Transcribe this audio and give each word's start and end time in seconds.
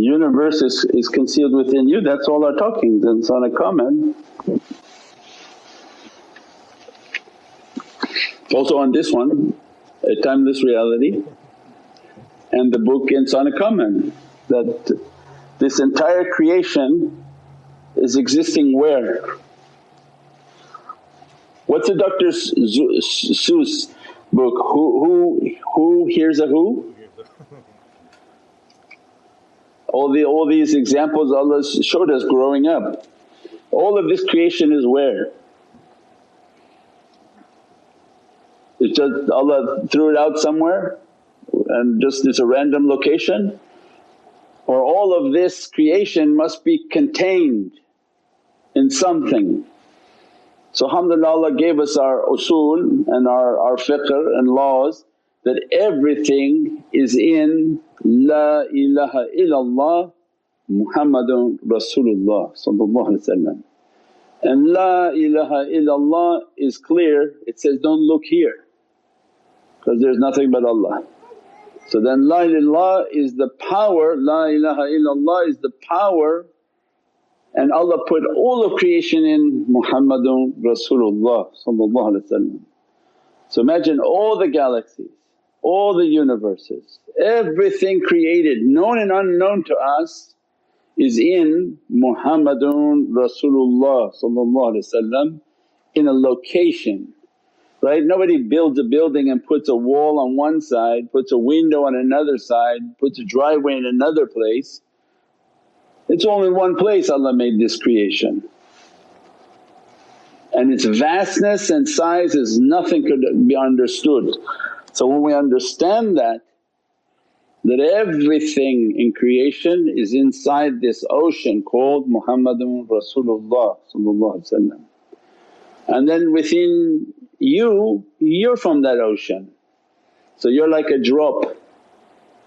The 0.00 0.06
universe 0.06 0.62
is, 0.62 0.86
is 0.94 1.08
concealed 1.08 1.52
within 1.52 1.86
you, 1.86 2.00
that's 2.00 2.26
all 2.26 2.42
our 2.46 2.54
talkings 2.54 3.04
and 3.04 3.22
sana 3.22 3.50
comment. 3.50 4.16
Also 8.54 8.78
on 8.78 8.92
this 8.92 9.12
one, 9.12 9.52
a 10.02 10.16
timeless 10.22 10.64
reality 10.64 11.22
and 12.50 12.72
the 12.72 12.78
book 12.78 13.10
Insana 13.10 13.50
Kaman 13.58 14.14
that 14.48 14.98
this 15.58 15.80
entire 15.80 16.24
creation 16.32 17.22
is 17.94 18.16
existing 18.16 18.74
where? 18.74 19.22
What's 21.66 21.88
the 21.88 21.96
Dr. 21.96 22.28
Seuss 22.28 23.92
book? 24.32 24.54
Who, 24.72 25.04
who, 25.04 25.56
who 25.74 26.06
hears 26.06 26.40
a 26.40 26.46
who? 26.46 26.94
All, 29.92 30.12
the, 30.12 30.24
all 30.24 30.46
these 30.46 30.74
examples 30.74 31.32
Allah 31.32 31.64
showed 31.82 32.10
us 32.10 32.24
growing 32.24 32.66
up. 32.66 33.06
All 33.70 33.98
of 33.98 34.08
this 34.08 34.24
creation 34.24 34.72
is 34.72 34.86
where? 34.86 35.30
It's 38.78 38.96
just 38.96 39.30
Allah 39.30 39.86
threw 39.88 40.10
it 40.10 40.16
out 40.16 40.38
somewhere 40.38 40.98
and 41.52 42.00
just 42.00 42.26
it's 42.26 42.38
a 42.38 42.46
random 42.46 42.88
location 42.88 43.60
or 44.66 44.82
all 44.82 45.12
of 45.12 45.32
this 45.32 45.66
creation 45.66 46.36
must 46.36 46.64
be 46.64 46.86
contained 46.90 47.72
in 48.74 48.88
something. 48.90 49.64
So 50.72 50.88
alhamdulillah 50.88 51.28
Allah 51.28 51.54
gave 51.56 51.80
us 51.80 51.96
our 51.96 52.22
usul 52.26 53.04
and 53.08 53.26
our, 53.26 53.58
our 53.58 53.76
fiqh 53.76 54.08
and 54.08 54.48
laws 54.48 55.04
that 55.44 55.60
everything 55.72 56.84
is 56.92 57.16
in 57.16 57.80
La 58.04 58.62
ilaha 58.72 59.26
illallah 59.38 60.12
Muhammadun 60.70 61.58
Rasulullah 61.66 62.54
and 64.42 64.66
La 64.66 65.08
ilaha 65.10 65.66
illallah 65.68 66.40
is 66.56 66.78
clear, 66.78 67.34
it 67.46 67.60
says, 67.60 67.78
don't 67.82 68.00
look 68.00 68.22
here 68.24 68.64
because 69.78 70.00
there's 70.00 70.18
nothing 70.18 70.50
but 70.50 70.64
Allah. 70.64 71.02
So 71.88 72.00
then 72.00 72.28
La 72.28 72.42
ilaha 72.42 73.04
is 73.12 73.34
the 73.34 73.48
power, 73.58 74.16
La 74.16 74.44
ilaha 74.46 74.82
illallah 74.82 75.48
is 75.48 75.58
the 75.58 75.72
power 75.86 76.46
and 77.54 77.72
Allah 77.72 77.98
put 78.06 78.22
all 78.36 78.64
of 78.64 78.78
creation 78.78 79.24
in 79.24 79.66
Muhammadun 79.68 80.54
Rasulullah 80.62 81.50
So 83.48 83.60
imagine 83.60 83.98
all 84.00 84.38
the 84.38 84.48
galaxies, 84.48 85.10
all 85.62 85.94
the 85.94 86.06
universes, 86.06 86.98
everything 87.22 88.00
created 88.00 88.62
known 88.62 88.98
and 88.98 89.10
unknown 89.10 89.64
to 89.64 89.74
us 89.76 90.34
is 90.98 91.18
in 91.18 91.78
Muhammadun 91.92 93.08
Rasulullah 93.10 94.12
in 95.94 96.08
a 96.08 96.12
location 96.12 97.12
right? 97.82 98.02
Nobody 98.04 98.42
builds 98.42 98.78
a 98.78 98.84
building 98.84 99.30
and 99.30 99.42
puts 99.42 99.68
a 99.70 99.74
wall 99.74 100.20
on 100.20 100.36
one 100.36 100.60
side, 100.60 101.10
puts 101.12 101.32
a 101.32 101.38
window 101.38 101.84
on 101.84 101.94
another 101.96 102.36
side, 102.36 102.80
puts 102.98 103.18
a 103.18 103.24
driveway 103.24 103.74
in 103.74 103.86
another 103.86 104.26
place. 104.26 104.82
It's 106.08 106.26
only 106.26 106.50
one 106.50 106.76
place 106.76 107.08
Allah 107.08 107.32
made 107.32 107.58
this 107.58 107.78
creation 107.78 108.42
and 110.52 110.72
its 110.72 110.84
vastness 110.84 111.70
and 111.70 111.88
size 111.88 112.34
is 112.34 112.58
nothing 112.58 113.04
could 113.04 113.46
be 113.46 113.56
understood. 113.56 114.36
So 114.92 115.06
when 115.06 115.22
we 115.22 115.34
understand 115.34 116.18
that, 116.18 116.40
that 117.64 117.80
everything 117.80 118.94
in 118.96 119.12
creation 119.12 119.92
is 119.94 120.14
inside 120.14 120.80
this 120.80 121.04
ocean 121.10 121.62
called 121.62 122.08
Muhammadun 122.08 122.88
Rasulullah 122.88 123.76
and 125.90 126.08
then 126.08 126.32
within 126.32 127.12
you, 127.38 128.04
you're 128.18 128.56
from 128.56 128.82
that 128.82 128.98
ocean. 128.98 129.50
So 130.36 130.48
you're 130.48 130.68
like 130.68 130.86
a 130.86 130.98
drop 130.98 131.56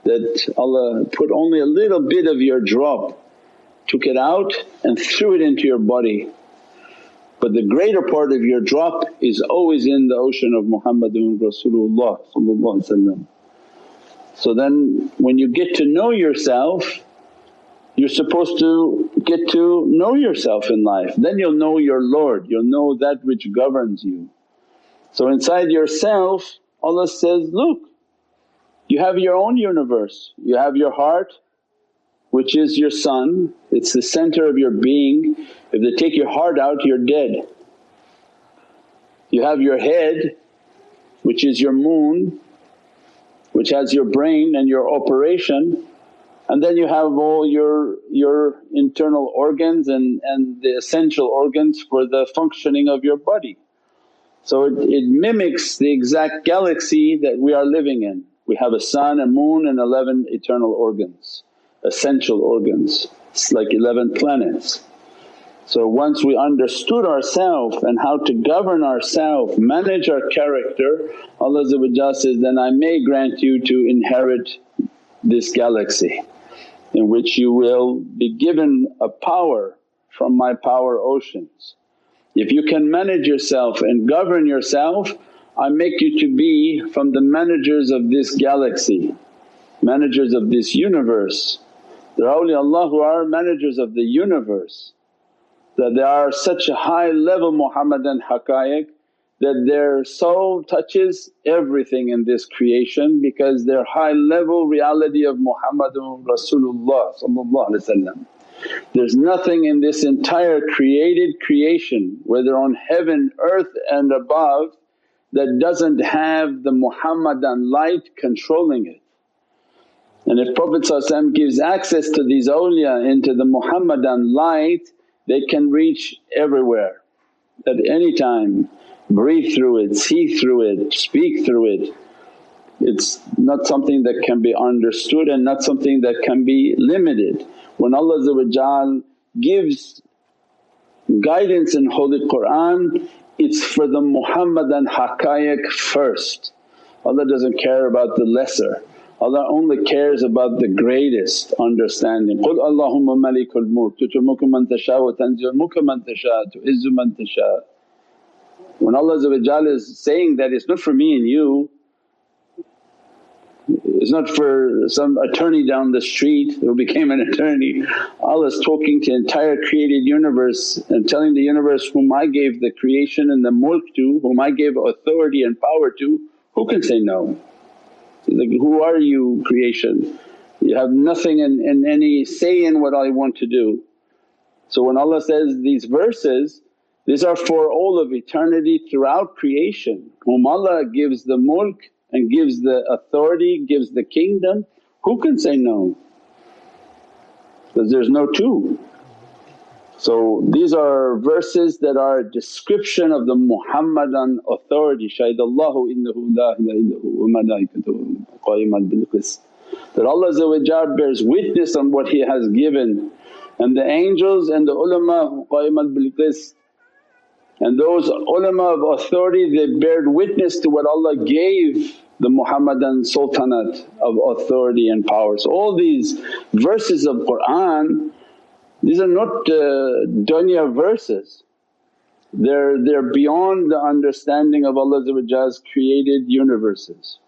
that 0.05 0.53
Allah 0.57 1.05
put 1.05 1.29
only 1.31 1.59
a 1.59 1.65
little 1.65 2.01
bit 2.01 2.25
of 2.25 2.41
your 2.41 2.61
drop, 2.61 3.21
took 3.87 4.05
it 4.05 4.17
out 4.17 4.53
and 4.83 4.97
threw 4.97 5.35
it 5.35 5.41
into 5.41 5.63
your 5.63 5.77
body. 5.77 6.29
But 7.43 7.51
the 7.51 7.61
greater 7.61 8.01
part 8.01 8.31
of 8.31 8.41
your 8.41 8.61
drop 8.61 9.03
is 9.19 9.41
always 9.41 9.85
in 9.85 10.07
the 10.07 10.15
ocean 10.15 10.53
of 10.57 10.63
Muhammadun 10.63 11.39
Rasulullah 11.39 13.25
So 14.35 14.53
then 14.53 15.11
when 15.17 15.37
you 15.37 15.49
get 15.49 15.75
to 15.75 15.85
know 15.85 16.11
yourself 16.11 16.85
you're 17.97 18.07
supposed 18.07 18.59
to 18.59 19.11
get 19.25 19.49
to 19.49 19.85
know 19.89 20.15
yourself 20.15 20.69
in 20.69 20.85
life, 20.85 21.13
then 21.17 21.37
you'll 21.37 21.59
know 21.65 21.79
your 21.79 22.01
Lord, 22.01 22.45
you'll 22.47 22.63
know 22.63 22.97
that 23.01 23.19
which 23.25 23.45
governs 23.53 24.05
you. 24.05 24.29
So 25.11 25.27
inside 25.27 25.69
yourself 25.69 26.49
Allah 26.81 27.09
says, 27.09 27.49
look 27.51 27.79
you 28.87 28.99
have 28.99 29.17
your 29.19 29.35
own 29.35 29.57
universe, 29.57 30.31
you 30.37 30.55
have 30.55 30.77
your 30.77 30.93
heart 30.93 31.33
which 32.33 32.57
is 32.57 32.79
your 32.79 32.89
sun, 32.89 33.53
it's 33.69 33.93
the 33.93 34.01
center 34.01 34.47
of 34.47 34.57
your 34.57 34.71
being. 34.71 35.35
If 35.71 35.83
they 35.83 36.03
take 36.03 36.15
your 36.15 36.31
heart 36.31 36.57
out 36.57 36.83
you're 36.83 36.97
dead. 36.97 37.47
You 39.29 39.43
have 39.43 39.61
your 39.61 39.77
head 39.77 40.35
which 41.21 41.45
is 41.45 41.61
your 41.61 41.73
moon 41.73 42.39
which 43.51 43.69
has 43.69 43.93
your 43.93 44.05
brain 44.05 44.53
and 44.55 44.67
your 44.67 44.91
operation 44.91 45.85
and 46.49 46.63
then 46.63 46.75
you 46.75 46.87
have 46.87 47.05
all 47.05 47.47
your, 47.47 47.97
your 48.09 48.55
internal 48.73 49.31
organs 49.35 49.87
and, 49.87 50.19
and 50.23 50.59
the 50.59 50.69
essential 50.69 51.27
organs 51.27 51.85
for 51.87 52.07
the 52.07 52.27
functioning 52.33 52.89
of 52.89 53.03
your 53.03 53.17
body. 53.17 53.59
So 54.43 54.65
it, 54.65 54.73
it 54.79 55.03
mimics 55.07 55.77
the 55.77 55.93
exact 55.93 56.45
galaxy 56.45 57.19
that 57.21 57.37
we 57.37 57.53
are 57.53 57.63
living 57.63 58.01
in. 58.01 58.23
We 58.47 58.55
have 58.55 58.73
a 58.73 58.79
sun, 58.79 59.19
a 59.19 59.27
moon 59.27 59.67
and 59.67 59.77
11 59.77 60.25
eternal 60.29 60.71
organs, 60.71 61.43
essential 61.85 62.41
organs, 62.41 63.07
it's 63.31 63.51
like 63.51 63.67
11 63.71 64.13
planets. 64.13 64.83
So 65.65 65.87
once 65.87 66.23
we 66.23 66.35
understood 66.35 67.05
ourselves 67.05 67.77
and 67.83 67.97
how 67.99 68.17
to 68.17 68.33
govern 68.33 68.83
ourselves, 68.83 69.57
manage 69.57 70.09
our 70.09 70.27
character, 70.27 71.09
Allah 71.39 71.65
says, 72.13 72.37
then 72.41 72.57
I 72.57 72.69
may 72.71 73.03
grant 73.03 73.39
you 73.39 73.61
to 73.61 73.85
inherit 73.87 74.49
this 75.23 75.51
galaxy 75.51 76.21
in 76.93 77.07
which 77.07 77.37
you 77.37 77.51
will 77.51 77.95
be 77.95 78.33
given 78.33 78.87
a 79.01 79.09
power 79.09 79.77
from 80.09 80.37
my 80.37 80.53
power 80.53 80.99
oceans. 80.99 81.75
If 82.35 82.51
you 82.51 82.63
can 82.63 82.91
manage 82.91 83.25
yourself 83.25 83.81
and 83.81 84.07
govern 84.07 84.45
yourself, 84.45 85.11
I 85.57 85.69
make 85.69 86.01
you 86.01 86.19
to 86.19 86.35
be 86.35 86.83
from 86.93 87.11
the 87.11 87.21
managers 87.21 87.89
of 87.89 88.09
this 88.09 88.35
galaxy, 88.35 89.15
managers 89.81 90.33
of 90.33 90.49
this 90.49 90.75
universe. 90.75 91.59
Are 92.19 92.25
awliyaullah 92.25 92.89
who 92.89 92.99
are 92.99 93.25
managers 93.25 93.77
of 93.77 93.93
the 93.93 94.03
universe 94.03 94.93
that 95.77 95.93
they 95.95 96.01
are 96.01 96.31
such 96.31 96.69
a 96.69 96.75
high 96.75 97.11
level 97.11 97.51
Muhammadan 97.51 98.21
haqqaiq 98.29 98.87
that 99.41 99.65
their 99.67 100.05
soul 100.05 100.63
touches 100.63 101.29
everything 101.45 102.09
in 102.09 102.23
this 102.23 102.45
creation 102.45 103.19
because 103.21 103.65
their 103.65 103.83
high 103.83 104.13
level 104.13 104.67
reality 104.67 105.25
of 105.25 105.37
Muhammadun 105.37 106.23
Rasulullah 106.23 107.13
there's 108.93 109.15
nothing 109.15 109.65
in 109.65 109.81
this 109.81 110.05
entire 110.05 110.61
created 110.61 111.39
creation 111.41 112.19
whether 112.23 112.55
on 112.55 112.75
heaven, 112.75 113.31
earth 113.39 113.73
and 113.91 114.11
above 114.11 114.69
that 115.33 115.57
doesn't 115.59 115.99
have 115.99 116.63
the 116.63 116.71
Muhammadan 116.71 117.69
light 117.69 118.15
controlling 118.17 118.85
it. 118.85 119.01
And 120.25 120.39
if 120.39 120.55
Prophet 120.55 120.87
gives 121.33 121.59
access 121.59 122.09
to 122.11 122.23
these 122.23 122.47
awliya 122.47 123.09
into 123.09 123.33
the 123.33 123.45
Muhammadan 123.45 124.33
light 124.33 124.89
they 125.27 125.41
can 125.49 125.69
reach 125.69 126.15
everywhere 126.35 127.01
at 127.65 127.75
any 127.89 128.13
time, 128.13 128.69
breathe 129.09 129.55
through 129.55 129.85
it, 129.85 129.95
see 129.95 130.37
through 130.37 130.61
it, 130.71 130.93
speak 130.93 131.45
through 131.45 131.73
it. 131.73 131.95
It's 132.81 133.21
not 133.37 133.65
something 133.65 134.03
that 134.03 134.21
can 134.25 134.41
be 134.41 134.53
understood 134.53 135.29
and 135.29 135.45
not 135.45 135.63
something 135.63 136.01
that 136.01 136.21
can 136.25 136.43
be 136.43 136.75
limited. 136.77 137.45
When 137.77 137.93
Allah 137.93 139.01
gives 139.39 140.01
guidance 141.21 141.75
in 141.75 141.89
Holy 141.89 142.27
Qur'an 142.29 143.09
it's 143.39 143.63
for 143.63 143.87
the 143.87 144.01
Muhammadan 144.01 144.85
haqqaiq 144.85 145.67
first. 145.71 146.53
Allah 147.03 147.25
doesn't 147.27 147.59
care 147.59 147.87
about 147.87 148.15
the 148.15 148.25
lesser, 148.25 148.81
Allah 149.23 149.47
only 149.49 149.83
cares 149.85 150.21
about 150.21 150.59
the 150.59 150.67
greatest 150.67 151.53
understanding. 151.57 152.39
Qul 152.39 152.57
Allahumma 152.57 153.15
malikul 153.15 153.65
wa 153.69 153.93
tasha. 157.15 157.59
When 158.79 158.95
Allah 158.95 159.15
is 159.67 159.97
saying 159.97 160.35
that 160.37 160.51
it's 160.51 160.67
not 160.67 160.79
for 160.81 160.93
me 160.93 161.15
and 161.15 161.25
you 161.25 161.69
It's 163.85 164.11
not 164.11 164.29
for 164.29 164.89
some 164.89 165.17
attorney 165.17 165.65
down 165.65 165.93
the 165.93 166.01
street 166.01 166.57
who 166.59 166.75
became 166.75 167.09
an 167.09 167.21
attorney. 167.21 167.83
Allah's 168.21 168.59
talking 168.65 168.99
to 169.03 169.13
entire 169.13 169.55
created 169.55 170.03
universe 170.03 170.83
and 170.89 171.07
telling 171.07 171.33
the 171.33 171.41
universe, 171.41 171.89
whom 171.93 172.11
I 172.11 172.25
gave 172.27 172.59
the 172.59 172.71
creation 172.71 173.31
and 173.31 173.45
the 173.45 173.51
mulk 173.51 173.83
to, 173.95 174.19
whom 174.21 174.41
I 174.41 174.51
gave 174.51 174.75
authority 174.75 175.43
and 175.43 175.57
power 175.57 175.91
to, 175.99 176.19
who 176.55 176.67
can 176.67 176.83
say 176.83 176.99
no? 176.99 177.39
Like, 178.27 178.49
who 178.49 178.83
are 178.83 178.97
you 178.97 179.43
creation? 179.45 180.19
You 180.61 180.77
have 180.77 180.91
nothing 180.91 181.39
in, 181.39 181.61
in 181.61 181.85
any 181.87 182.25
say 182.25 182.63
in 182.63 182.81
what 182.81 182.93
I 182.93 183.09
want 183.09 183.37
to 183.37 183.47
do. 183.47 183.83
So 184.69 184.83
when 184.83 184.97
Allah 184.97 185.21
says 185.21 185.57
these 185.61 185.85
verses, 185.85 186.61
these 187.05 187.23
are 187.23 187.35
for 187.35 187.69
all 187.69 187.99
of 187.99 188.13
eternity 188.13 188.81
throughout 188.89 189.35
creation, 189.35 190.09
whom 190.21 190.47
Allah 190.47 190.85
gives 190.85 191.25
the 191.25 191.37
mulk 191.37 191.81
and 192.11 192.29
gives 192.29 192.61
the 192.61 192.83
authority, 192.89 193.65
gives 193.67 193.91
the 193.91 194.03
kingdom, 194.03 194.65
who 195.03 195.19
can 195.19 195.37
say 195.37 195.57
no? 195.57 195.97
Because 197.67 197.91
there's 197.91 198.09
no 198.09 198.27
two. 198.27 198.79
So 200.03 200.43
these 200.49 200.73
are 200.73 201.15
verses 201.19 201.77
that 201.77 201.95
are 201.95 202.19
a 202.19 202.29
description 202.29 203.13
of 203.13 203.25
the 203.25 203.35
Muhammadan 203.35 204.41
authority, 204.51 205.07
Shahidallahu 205.07 205.87
innahu 205.95 206.35
la 206.35 206.55
ilaha 206.59 206.79
illahu 206.81 207.09
wa 207.21 207.41
malaikatuhu 207.41 208.25
qa'iman 208.45 208.89
bil. 208.89 209.05
That 209.95 210.05
Allah 210.05 210.95
bears 210.97 211.23
witness 211.23 211.77
on 211.77 211.91
what 211.91 212.09
He 212.09 212.19
has 212.19 212.49
given 212.49 213.11
and 213.59 213.77
the 213.77 213.85
angels 213.85 214.49
and 214.49 214.67
the 214.67 214.73
ulama 214.73 215.45
qa'iman 215.49 215.95
bil 215.95 216.31
and 217.61 217.79
those 217.79 218.09
ulama 218.09 218.75
of 218.75 218.99
authority 218.99 219.55
they 219.55 219.79
bear 219.79 220.09
witness 220.09 220.59
to 220.59 220.69
what 220.69 220.85
Allah 220.85 221.15
gave 221.15 221.95
the 222.19 222.29
Muhammadan 222.29 223.05
sultanate 223.05 223.87
of 224.01 224.17
authority 224.31 224.89
and 224.89 225.05
power. 225.05 225.37
So 225.37 225.49
all 225.49 225.77
these 225.77 226.19
verses 226.53 227.07
of 227.07 227.25
Qur'an 227.25 228.12
these 228.83 228.99
are 228.99 229.07
not 229.07 229.49
uh, 229.49 230.05
dunya 230.29 230.73
verses, 230.73 231.43
they're, 232.33 232.83
they're 232.83 233.13
beyond 233.13 233.71
the 233.71 233.79
understanding 233.79 234.65
of 234.65 234.75
Allah's 234.75 235.61
created 235.71 236.23
universes. 236.27 237.19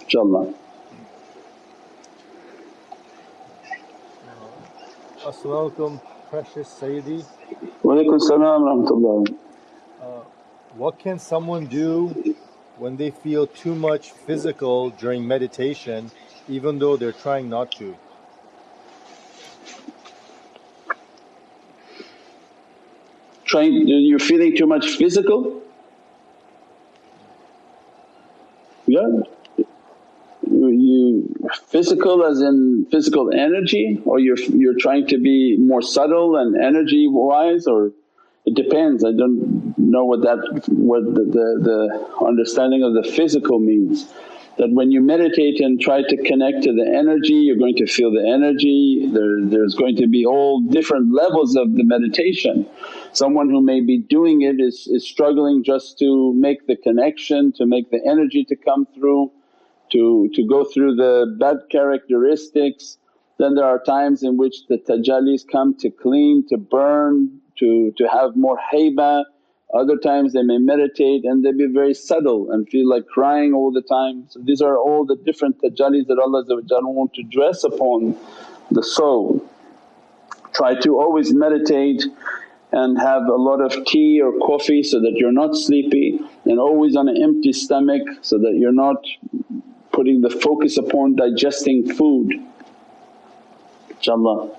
InshaAllah. 0.00 0.54
As-salamu 5.26 6.00
precious 6.30 6.68
Sayyidi. 6.80 7.24
Wa 7.82 7.94
alaykum 7.94 8.20
salam 8.20 8.62
rahmatullah. 8.62 9.36
Uh, 10.00 10.06
what 10.74 10.98
can 10.98 11.18
someone 11.18 11.66
do 11.66 12.34
when 12.78 12.96
they 12.96 13.10
feel 13.10 13.46
too 13.46 13.74
much 13.74 14.12
physical 14.12 14.90
during 14.90 15.28
meditation 15.28 16.10
even 16.48 16.78
though 16.78 16.96
they're 16.96 17.12
trying 17.12 17.48
not 17.48 17.70
to? 17.72 17.94
Trying, 23.50 23.88
you're 23.88 24.20
feeling 24.20 24.56
too 24.56 24.68
much 24.68 24.90
physical? 24.90 25.60
Yeah. 28.86 29.08
You 30.48 31.34
physical 31.66 32.24
as 32.24 32.40
in 32.42 32.86
physical 32.92 33.32
energy 33.32 34.00
or 34.04 34.20
you're, 34.20 34.38
you're 34.38 34.78
trying 34.78 35.08
to 35.08 35.18
be 35.18 35.56
more 35.58 35.82
subtle 35.82 36.36
and 36.36 36.62
energy 36.62 37.08
wise 37.08 37.66
or 37.66 37.90
it 38.46 38.54
depends. 38.54 39.04
I 39.04 39.10
don't 39.10 39.76
know 39.76 40.04
what 40.04 40.22
that 40.22 40.38
what 40.68 41.02
the, 41.12 41.24
the, 41.24 41.46
the 41.68 42.24
understanding 42.24 42.84
of 42.84 42.94
the 42.94 43.02
physical 43.02 43.58
means. 43.58 44.06
That 44.58 44.70
when 44.70 44.92
you 44.92 45.00
meditate 45.00 45.58
and 45.60 45.80
try 45.80 46.02
to 46.02 46.16
connect 46.22 46.62
to 46.64 46.72
the 46.72 46.86
energy, 46.86 47.34
you're 47.34 47.56
going 47.56 47.76
to 47.76 47.86
feel 47.86 48.12
the 48.12 48.28
energy, 48.28 49.10
there, 49.12 49.38
there's 49.42 49.74
going 49.74 49.96
to 49.96 50.06
be 50.06 50.24
all 50.24 50.60
different 50.60 51.12
levels 51.12 51.56
of 51.56 51.74
the 51.74 51.84
meditation. 51.84 52.66
Someone 53.12 53.50
who 53.50 53.60
may 53.60 53.80
be 53.80 53.98
doing 53.98 54.42
it 54.42 54.60
is, 54.60 54.86
is 54.86 55.06
struggling 55.06 55.64
just 55.64 55.98
to 55.98 56.32
make 56.34 56.66
the 56.66 56.76
connection, 56.76 57.52
to 57.56 57.66
make 57.66 57.90
the 57.90 58.00
energy 58.06 58.44
to 58.44 58.56
come 58.56 58.86
through, 58.94 59.32
to, 59.92 60.30
to 60.34 60.46
go 60.46 60.64
through 60.64 60.94
the 60.94 61.36
bad 61.38 61.56
characteristics. 61.70 62.98
Then 63.38 63.54
there 63.54 63.64
are 63.64 63.82
times 63.82 64.22
in 64.22 64.36
which 64.36 64.66
the 64.68 64.78
tajallis 64.78 65.44
come 65.50 65.74
to 65.78 65.90
clean, 65.90 66.46
to 66.50 66.56
burn, 66.56 67.40
to, 67.58 67.92
to 67.98 68.04
have 68.06 68.36
more 68.36 68.58
haybah. 68.72 69.24
Other 69.74 69.96
times 69.96 70.32
they 70.32 70.42
may 70.42 70.58
meditate 70.58 71.24
and 71.24 71.44
they 71.44 71.52
be 71.52 71.66
very 71.66 71.94
subtle 71.94 72.50
and 72.50 72.68
feel 72.68 72.88
like 72.88 73.06
crying 73.06 73.54
all 73.54 73.72
the 73.72 73.82
time. 73.82 74.24
So 74.28 74.40
these 74.40 74.60
are 74.60 74.76
all 74.76 75.04
the 75.04 75.16
different 75.16 75.60
tajallis 75.60 76.06
that 76.06 76.18
Allah 76.18 76.44
want 76.90 77.14
to 77.14 77.22
dress 77.22 77.64
upon 77.64 78.16
the 78.70 78.82
soul. 78.82 79.44
Try 80.52 80.74
to 80.80 80.98
always 80.98 81.32
meditate 81.32 82.04
and 82.72 82.98
have 82.98 83.24
a 83.24 83.36
lot 83.36 83.60
of 83.60 83.84
tea 83.84 84.20
or 84.20 84.32
coffee 84.38 84.82
so 84.82 85.00
that 85.00 85.12
you're 85.16 85.32
not 85.32 85.56
sleepy 85.56 86.20
and 86.44 86.58
always 86.58 86.96
on 86.96 87.08
an 87.08 87.20
empty 87.22 87.52
stomach 87.52 88.02
so 88.22 88.38
that 88.38 88.54
you're 88.56 88.72
not 88.72 89.04
putting 89.92 90.20
the 90.20 90.30
focus 90.30 90.78
upon 90.78 91.16
digesting 91.16 91.92
food 91.94 92.32
inshaAllah. 94.00 94.50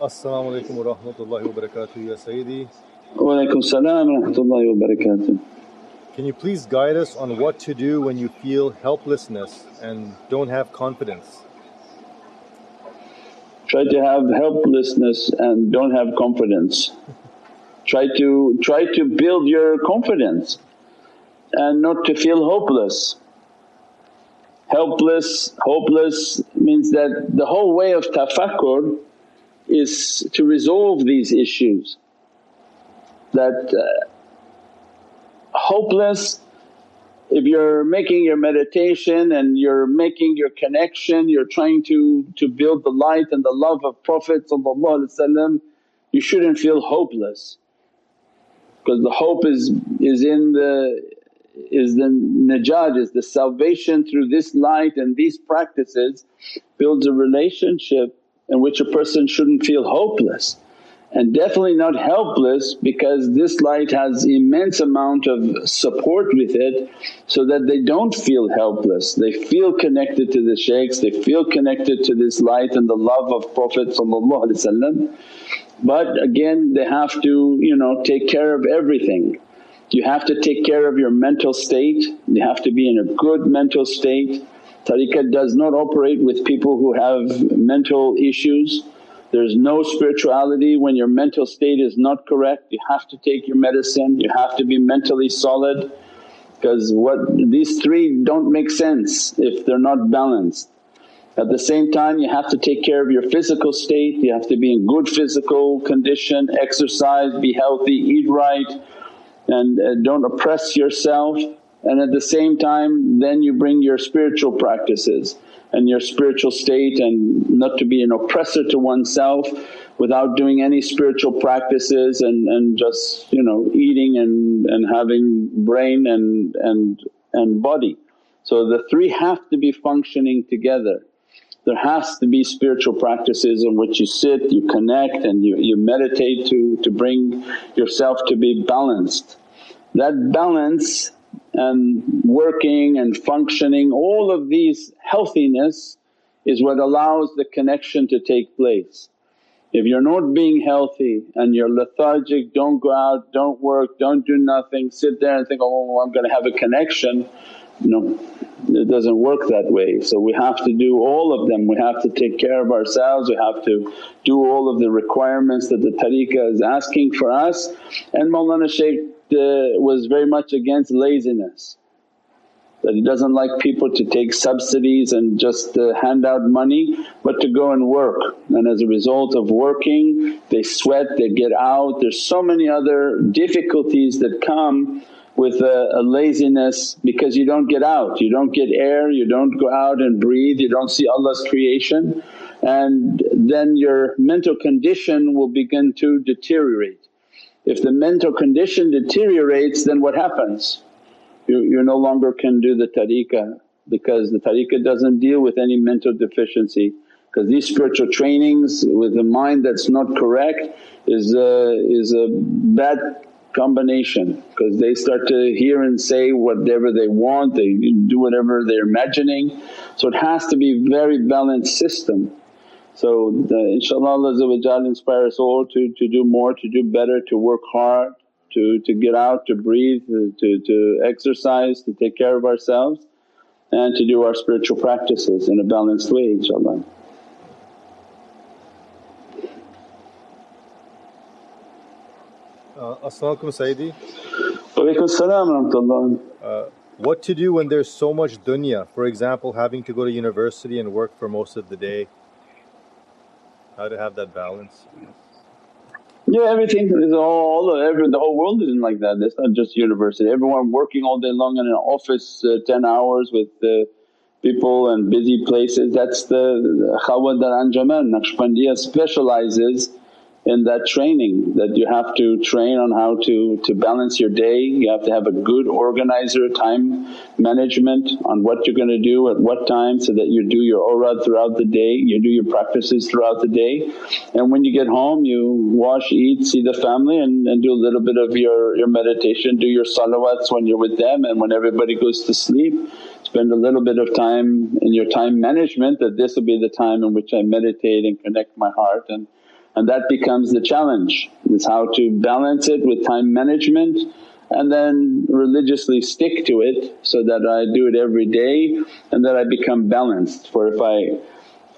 As-salamu 0.00 0.52
alaykum 0.52 0.70
wa 0.76 0.94
rahmatullahi 0.94 1.46
wa 1.46 1.52
barakatuh 1.52 2.08
ya 2.08 2.16
Sayyidi. 2.16 2.68
Wa 3.16 3.34
alaykum 3.34 3.62
salam 3.62 4.06
wa 4.08 4.20
rahmatullahi 4.20 4.72
wa 4.72 4.86
barakatuh. 4.86 5.38
Can 6.14 6.24
you 6.24 6.32
please 6.32 6.66
guide 6.66 6.96
us 6.96 7.14
on 7.16 7.36
what 7.38 7.58
to 7.60 7.74
do 7.74 8.00
when 8.00 8.16
you 8.18 8.28
feel 8.28 8.70
helplessness 8.70 9.64
and 9.82 10.14
don't 10.28 10.48
have 10.48 10.72
confidence? 10.72 11.42
Try 13.68 13.84
to 13.84 14.02
have 14.02 14.22
helplessness 14.30 15.30
and 15.38 15.70
don't 15.70 15.90
have 15.90 16.08
confidence. 16.16 16.90
Try 17.84 18.06
to 18.16 18.58
try 18.62 18.86
to 18.94 19.04
build 19.04 19.46
your 19.46 19.78
confidence 19.78 20.58
and 21.52 21.82
not 21.82 22.04
to 22.06 22.14
feel 22.14 22.44
hopeless. 22.44 23.16
Helpless, 24.68 25.54
hopeless 25.60 26.42
means 26.54 26.90
that 26.90 27.26
the 27.28 27.46
whole 27.46 27.74
way 27.74 27.92
of 27.92 28.04
tafakkur 28.04 28.98
is 29.66 30.28
to 30.32 30.44
resolve 30.44 31.04
these 31.04 31.32
issues 31.32 31.96
that 33.32 33.74
uh, 33.74 34.06
hopeless 35.52 36.40
if 37.30 37.44
you're 37.44 37.84
making 37.84 38.24
your 38.24 38.36
meditation 38.36 39.32
and 39.32 39.58
you're 39.58 39.86
making 39.86 40.36
your 40.36 40.50
connection, 40.50 41.28
you're 41.28 41.46
trying 41.46 41.82
to, 41.84 42.24
to 42.36 42.48
build 42.48 42.84
the 42.84 42.90
light 42.90 43.26
and 43.32 43.44
the 43.44 43.52
love 43.52 43.84
of 43.84 44.02
Prophet 44.02 44.44
you 46.10 46.20
shouldn't 46.22 46.58
feel 46.58 46.80
hopeless. 46.80 47.58
Because 48.82 49.02
the 49.02 49.10
hope 49.10 49.44
is, 49.44 49.70
is 50.00 50.24
in 50.24 50.52
the 50.52 51.02
is 51.72 51.96
the 51.96 52.04
najat, 52.04 52.96
is 52.96 53.10
the 53.12 53.22
salvation 53.22 54.08
through 54.08 54.28
this 54.28 54.54
light 54.54 54.92
and 54.96 55.16
these 55.16 55.36
practices 55.36 56.24
builds 56.78 57.04
a 57.04 57.12
relationship 57.12 58.16
in 58.48 58.60
which 58.60 58.80
a 58.80 58.84
person 58.84 59.26
shouldn't 59.26 59.66
feel 59.66 59.82
hopeless 59.82 60.56
and 61.12 61.34
definitely 61.34 61.74
not 61.74 61.96
helpless 61.96 62.74
because 62.74 63.34
this 63.34 63.60
light 63.60 63.90
has 63.90 64.24
immense 64.24 64.80
amount 64.80 65.26
of 65.26 65.68
support 65.68 66.26
with 66.34 66.54
it 66.54 66.90
so 67.26 67.46
that 67.46 67.66
they 67.66 67.80
don't 67.82 68.14
feel 68.14 68.48
helpless. 68.48 69.14
They 69.14 69.32
feel 69.32 69.72
connected 69.72 70.30
to 70.32 70.44
the 70.44 70.56
shaykhs, 70.56 71.00
they 71.00 71.22
feel 71.22 71.44
connected 71.44 72.04
to 72.04 72.14
this 72.14 72.40
light 72.40 72.72
and 72.72 72.88
the 72.88 72.96
love 72.96 73.32
of 73.32 73.54
Prophet 73.54 73.96
but 75.80 76.22
again 76.22 76.74
they 76.74 76.84
have 76.84 77.22
to 77.22 77.58
you 77.60 77.76
know 77.76 78.02
take 78.04 78.28
care 78.28 78.54
of 78.54 78.66
everything. 78.66 79.38
You 79.90 80.04
have 80.04 80.26
to 80.26 80.40
take 80.40 80.64
care 80.66 80.86
of 80.86 80.98
your 80.98 81.10
mental 81.10 81.54
state, 81.54 82.04
you 82.26 82.46
have 82.46 82.62
to 82.64 82.70
be 82.70 82.90
in 82.90 82.98
a 82.98 83.14
good 83.14 83.46
mental 83.46 83.86
state 83.86 84.44
Tariqat 84.88 85.30
does 85.30 85.54
not 85.54 85.74
operate 85.74 86.22
with 86.22 86.44
people 86.46 86.78
who 86.78 86.94
have 86.94 87.52
mental 87.58 88.16
issues. 88.18 88.82
There's 89.30 89.54
no 89.56 89.82
spirituality 89.82 90.76
when 90.76 90.96
your 90.96 91.06
mental 91.06 91.44
state 91.44 91.80
is 91.80 91.98
not 91.98 92.26
correct, 92.26 92.64
you 92.70 92.78
have 92.88 93.06
to 93.08 93.18
take 93.18 93.46
your 93.46 93.56
medicine, 93.56 94.18
you 94.18 94.30
have 94.34 94.56
to 94.56 94.64
be 94.64 94.78
mentally 94.78 95.28
solid. 95.28 95.92
Because 96.54 96.92
what 96.92 97.36
these 97.36 97.80
three 97.82 98.24
don't 98.24 98.50
make 98.50 98.70
sense 98.70 99.38
if 99.38 99.66
they're 99.66 99.78
not 99.78 100.10
balanced. 100.10 100.70
At 101.36 101.50
the 101.50 101.58
same 101.58 101.92
time 101.92 102.18
you 102.18 102.28
have 102.28 102.48
to 102.48 102.58
take 102.58 102.82
care 102.82 103.02
of 103.04 103.10
your 103.10 103.22
physical 103.30 103.72
state, 103.72 104.16
you 104.16 104.32
have 104.32 104.48
to 104.48 104.56
be 104.56 104.72
in 104.72 104.86
good 104.86 105.08
physical 105.08 105.80
condition, 105.82 106.48
exercise, 106.60 107.38
be 107.40 107.52
healthy, 107.52 107.92
eat 107.92 108.28
right 108.28 108.66
and 109.46 109.78
uh, 109.78 109.94
don't 110.02 110.24
oppress 110.24 110.76
yourself. 110.76 111.38
And 111.84 112.00
at 112.00 112.10
the 112.12 112.20
same 112.20 112.58
time 112.58 113.20
then 113.20 113.42
you 113.42 113.52
bring 113.52 113.82
your 113.82 113.98
spiritual 113.98 114.52
practices 114.52 115.36
and 115.72 115.88
your 115.88 116.00
spiritual 116.00 116.50
state 116.50 116.98
and 116.98 117.48
not 117.50 117.78
to 117.78 117.84
be 117.84 118.02
an 118.02 118.12
oppressor 118.12 118.64
to 118.68 118.78
oneself 118.78 119.46
without 119.98 120.36
doing 120.36 120.62
any 120.62 120.80
spiritual 120.80 121.32
practices 121.32 122.20
and, 122.20 122.48
and 122.48 122.78
just 122.78 123.30
you 123.32 123.42
know 123.42 123.70
eating 123.74 124.16
and, 124.16 124.66
and 124.66 124.86
having 124.94 125.50
brain 125.64 126.06
and, 126.06 126.54
and, 126.56 127.00
and 127.34 127.62
body. 127.62 127.96
So 128.44 128.68
the 128.68 128.84
three 128.90 129.10
have 129.10 129.40
to 129.50 129.58
be 129.58 129.72
functioning 129.72 130.44
together. 130.48 131.02
There 131.66 131.76
has 131.76 132.18
to 132.20 132.26
be 132.26 132.44
spiritual 132.44 132.94
practices 132.94 133.62
in 133.62 133.76
which 133.76 134.00
you 134.00 134.06
sit, 134.06 134.50
you 134.50 134.66
connect 134.68 135.16
and 135.16 135.44
you, 135.44 135.56
you 135.58 135.76
meditate 135.76 136.46
to, 136.46 136.78
to 136.82 136.90
bring 136.90 137.44
yourself 137.74 138.20
to 138.28 138.36
be 138.36 138.64
balanced. 138.66 139.36
That 139.94 140.32
balance 140.32 141.10
and 141.58 142.02
working 142.24 142.98
and 142.98 143.18
functioning 143.18 143.90
all 143.90 144.30
of 144.30 144.48
these 144.48 144.92
healthiness 145.02 145.96
is 146.46 146.62
what 146.62 146.78
allows 146.78 147.30
the 147.36 147.44
connection 147.44 148.06
to 148.08 148.20
take 148.20 148.56
place. 148.56 149.08
If 149.72 149.84
you're 149.84 150.00
not 150.00 150.32
being 150.34 150.60
healthy 150.64 151.24
and 151.34 151.54
you're 151.56 151.68
lethargic, 151.68 152.54
don't 152.54 152.78
go 152.78 152.94
out, 152.94 153.32
don't 153.32 153.60
work, 153.60 153.98
don't 153.98 154.24
do 154.24 154.36
nothing, 154.38 154.92
sit 154.92 155.20
there 155.20 155.36
and 155.36 155.48
think, 155.48 155.60
oh 155.62 156.00
I'm 156.00 156.12
going 156.12 156.28
to 156.28 156.34
have 156.34 156.46
a 156.46 156.52
connection. 156.52 157.28
No, 157.80 158.18
it 158.68 158.88
doesn't 158.88 159.18
work 159.18 159.40
that 159.48 159.66
way. 159.66 160.00
So 160.00 160.20
we 160.20 160.32
have 160.34 160.56
to 160.64 160.72
do 160.72 160.98
all 160.98 161.38
of 161.38 161.48
them, 161.48 161.66
we 161.66 161.76
have 161.76 162.00
to 162.02 162.08
take 162.08 162.38
care 162.38 162.62
of 162.64 162.70
ourselves, 162.70 163.28
we 163.28 163.36
have 163.36 163.64
to 163.64 163.92
do 164.24 164.36
all 164.46 164.72
of 164.72 164.78
the 164.78 164.90
requirements 164.90 165.68
that 165.70 165.82
the 165.82 165.90
tariqah 165.90 166.54
is 166.54 166.62
asking 166.62 167.14
for 167.14 167.32
us. 167.32 167.68
And 168.14 168.32
Mawlana 168.32 168.70
Shaykh 168.70 169.00
was 169.30 170.06
very 170.06 170.26
much 170.26 170.52
against 170.52 170.90
laziness 170.90 171.76
that 172.82 172.94
he 172.94 173.02
doesn't 173.02 173.32
like 173.32 173.50
people 173.58 173.90
to 173.92 174.04
take 174.04 174.32
subsidies 174.32 175.12
and 175.12 175.38
just 175.38 175.76
uh, 175.76 175.92
hand 176.00 176.24
out 176.24 176.42
money 176.44 176.96
but 177.24 177.40
to 177.40 177.48
go 177.52 177.72
and 177.72 177.88
work 177.88 178.20
and 178.50 178.68
as 178.68 178.80
a 178.80 178.86
result 178.86 179.34
of 179.34 179.50
working 179.50 180.38
they 180.50 180.62
sweat, 180.62 181.06
they 181.16 181.28
get 181.28 181.52
out. 181.52 182.00
There's 182.00 182.22
so 182.22 182.42
many 182.42 182.68
other 182.68 183.20
difficulties 183.20 184.20
that 184.20 184.40
come 184.44 185.04
with 185.36 185.54
a, 185.60 185.90
a, 185.94 186.02
laziness 186.02 186.96
because 187.04 187.36
you 187.36 187.46
don't 187.46 187.68
get 187.68 187.82
out, 187.82 188.20
you 188.20 188.30
don't 188.30 188.50
get 188.50 188.70
air, 188.70 189.10
you 189.10 189.26
don't 189.26 189.56
go 189.58 189.72
out 189.72 190.00
and 190.00 190.20
breathe, 190.20 190.58
you 190.58 190.68
don't 190.68 190.90
see 190.90 191.06
Allah's 191.06 191.46
creation 191.48 192.22
and 192.62 193.22
then 193.32 193.76
your 193.76 194.14
mental 194.18 194.56
condition 194.56 195.34
will 195.34 195.48
begin 195.48 195.92
to 195.98 196.20
deteriorate. 196.20 197.07
If 197.70 197.82
the 197.82 197.92
mental 197.92 198.32
condition 198.32 198.90
deteriorates 198.90 199.84
then 199.84 200.00
what 200.00 200.14
happens? 200.14 200.82
you, 201.48 201.62
you 201.62 201.82
no 201.82 201.96
longer 201.96 202.32
can 202.32 202.60
do 202.60 202.76
the 202.76 202.86
tariqah 202.86 203.58
because 203.88 204.30
the 204.30 204.38
tariqah 204.38 204.84
doesn't 204.84 205.18
deal 205.18 205.40
with 205.40 205.58
any 205.58 205.76
mental 205.76 206.12
deficiency 206.12 206.92
because 207.26 207.48
these 207.48 207.66
spiritual 207.66 208.08
trainings 208.12 208.84
with 208.86 209.16
a 209.16 209.22
mind 209.22 209.64
that's 209.64 209.88
not 209.88 210.14
correct 210.16 210.60
is 211.06 211.34
a, 211.34 211.72
is 211.88 212.12
a 212.12 212.28
bad 212.30 212.98
combination 213.54 214.42
because 214.50 214.78
they 214.78 214.94
start 214.94 215.26
to 215.26 215.54
hear 215.58 215.82
and 215.82 216.00
say 216.00 216.32
whatever 216.32 216.92
they 216.92 217.08
want, 217.08 217.54
they 217.54 217.74
do 218.06 218.18
whatever 218.18 218.62
they're 218.66 218.84
imagining. 218.84 219.60
So 219.96 220.08
it 220.08 220.14
has 220.14 220.46
to 220.48 220.56
be 220.56 220.86
very 220.88 221.26
balanced 221.26 221.78
system. 221.78 222.30
So 222.98 223.30
the, 223.46 223.54
inshaAllah 223.54 224.08
Allah 224.08 224.84
inspire 224.84 225.24
us 225.24 225.38
all 225.38 225.64
to, 225.64 225.94
to 225.98 226.08
do 226.08 226.24
more, 226.24 226.52
to 226.52 226.68
do 226.68 226.82
better, 226.82 227.20
to 227.28 227.38
work 227.38 227.60
hard, 227.72 228.12
to, 228.54 228.80
to 228.86 228.92
get 228.92 229.14
out, 229.14 229.46
to 229.46 229.54
breathe, 229.54 230.02
to, 230.08 230.60
to 230.66 231.00
exercise, 231.06 231.80
to 231.82 231.92
take 231.94 232.16
care 232.16 232.36
of 232.36 232.44
ourselves 232.44 233.06
and 233.70 233.94
to 233.94 234.04
do 234.04 234.24
our 234.24 234.34
spiritual 234.34 234.76
practices 234.78 235.48
in 235.48 235.60
a 235.60 235.62
balanced 235.62 236.10
way 236.10 236.22
inshaAllah. 236.22 236.84
Uh, 242.76 243.06
As-salamu 243.06 243.52
Sayyidi. 243.60 243.94
Walaykum 244.74 245.08
salam 245.08 246.20
uh, 246.42 246.64
What 246.96 247.22
to 247.22 247.34
do 247.36 247.52
when 247.52 247.68
there's 247.68 247.90
so 247.90 248.12
much 248.12 248.42
dunya, 248.42 248.88
for 248.92 249.06
example 249.06 249.52
having 249.52 249.84
to 249.84 249.92
go 249.92 250.04
to 250.04 250.10
university 250.10 250.80
and 250.80 250.92
work 250.92 251.16
for 251.16 251.28
most 251.28 251.56
of 251.56 251.68
the 251.68 251.76
day? 251.76 252.08
How 253.78 253.88
to 253.88 253.96
have 253.96 254.16
that 254.16 254.34
balance? 254.34 254.86
Yeah, 256.26 256.50
everything 256.50 256.88
is 257.00 257.12
all, 257.12 257.80
every, 257.80 258.10
the 258.10 258.18
whole 258.18 258.36
world 258.36 258.60
isn't 258.60 258.80
like 258.80 258.98
that. 258.98 259.18
It's 259.20 259.36
not 259.38 259.54
just 259.54 259.76
university. 259.76 260.28
Everyone 260.28 260.72
working 260.72 261.04
all 261.04 261.20
day 261.20 261.30
long 261.30 261.56
in 261.58 261.66
an 261.66 261.72
office 261.72 262.44
uh, 262.44 262.58
10 262.66 262.84
hours 262.84 263.30
with 263.32 263.48
uh, 263.62 263.88
people 264.42 264.90
and 264.92 265.08
busy 265.08 265.44
places. 265.46 265.94
That's 265.94 266.24
the, 266.24 266.36
the 266.80 267.00
Khalwat 267.06 267.40
dar 267.40 267.52
Anjuman. 267.64 268.10
Naqshbandiya 268.10 268.76
specializes 268.76 269.90
in 270.48 270.64
that 270.64 270.86
training 270.88 271.52
that 271.56 271.76
you 271.76 271.86
have 271.86 272.14
to 272.16 272.40
train 272.40 272.78
on 272.78 272.90
how 272.90 273.20
to, 273.22 273.60
to 273.64 273.74
balance 273.74 274.18
your 274.18 274.30
day, 274.30 274.56
you 274.60 274.90
have 274.90 275.04
to 275.04 275.12
have 275.12 275.26
a 275.26 275.32
good 275.32 275.68
organizer, 275.68 276.48
time 276.48 277.04
management 277.36 278.08
on 278.24 278.42
what 278.42 278.66
you're 278.66 278.74
going 278.74 278.88
to 278.88 278.98
do 278.98 279.28
at 279.28 279.38
what 279.38 279.68
time 279.68 280.00
so 280.00 280.14
that 280.14 280.28
you 280.28 280.48
do 280.48 280.62
your 280.64 280.80
awrad 280.88 281.22
throughout 281.22 281.58
the 281.58 281.66
day, 281.66 281.92
you 282.00 282.16
do 282.22 282.30
your 282.30 282.48
practices 282.48 283.10
throughout 283.10 283.42
the 283.42 283.48
day. 283.48 283.92
And 284.32 284.50
when 284.50 284.64
you 284.64 284.72
get 284.72 284.88
home 284.88 285.26
you 285.26 285.52
wash, 285.68 286.10
eat, 286.12 286.46
see 286.46 286.62
the 286.62 286.72
family 286.80 287.18
and, 287.18 287.46
and 287.46 287.62
do 287.62 287.70
a 287.70 287.76
little 287.76 288.00
bit 288.00 288.16
of 288.16 288.34
your, 288.34 288.74
your 288.74 288.88
meditation, 288.88 289.58
do 289.58 289.66
your 289.66 289.84
salawats 289.84 290.50
when 290.50 290.66
you're 290.66 290.78
with 290.78 290.96
them 290.96 291.24
and 291.24 291.38
when 291.38 291.52
everybody 291.52 291.94
goes 291.94 292.24
to 292.24 292.32
sleep 292.32 292.72
spend 293.22 293.52
a 293.52 293.56
little 293.56 293.84
bit 293.84 293.98
of 293.98 294.08
time 294.14 294.78
in 294.80 294.94
your 294.94 295.04
time 295.04 295.38
management 295.38 295.98
that 295.98 296.16
this 296.16 296.34
will 296.34 296.44
be 296.44 296.58
the 296.58 296.74
time 296.74 297.02
in 297.02 297.12
which 297.12 297.34
I 297.34 297.42
meditate 297.42 298.06
and 298.06 298.18
connect 298.22 298.56
my 298.56 298.70
heart 298.70 299.04
and 299.10 299.26
and 299.78 299.88
that 299.88 300.02
becomes 300.08 300.50
the 300.50 300.60
challenge 300.60 301.30
is 301.50 301.64
how 301.64 301.86
to 301.94 302.10
balance 302.20 302.68
it 302.68 302.80
with 302.84 303.06
time 303.06 303.32
management 303.32 303.96
and 304.50 304.72
then 304.72 305.24
religiously 305.28 306.00
stick 306.02 306.44
to 306.46 306.62
it 306.62 306.98
so 307.02 307.22
that 307.22 307.46
I 307.46 307.72
do 307.72 307.86
it 307.86 307.94
every 307.94 308.26
day 308.26 308.76
and 309.12 309.24
that 309.24 309.36
I 309.36 309.44
become 309.44 309.88
balanced. 309.88 310.50
For 310.50 310.66
if 310.66 310.80
I 310.82 311.20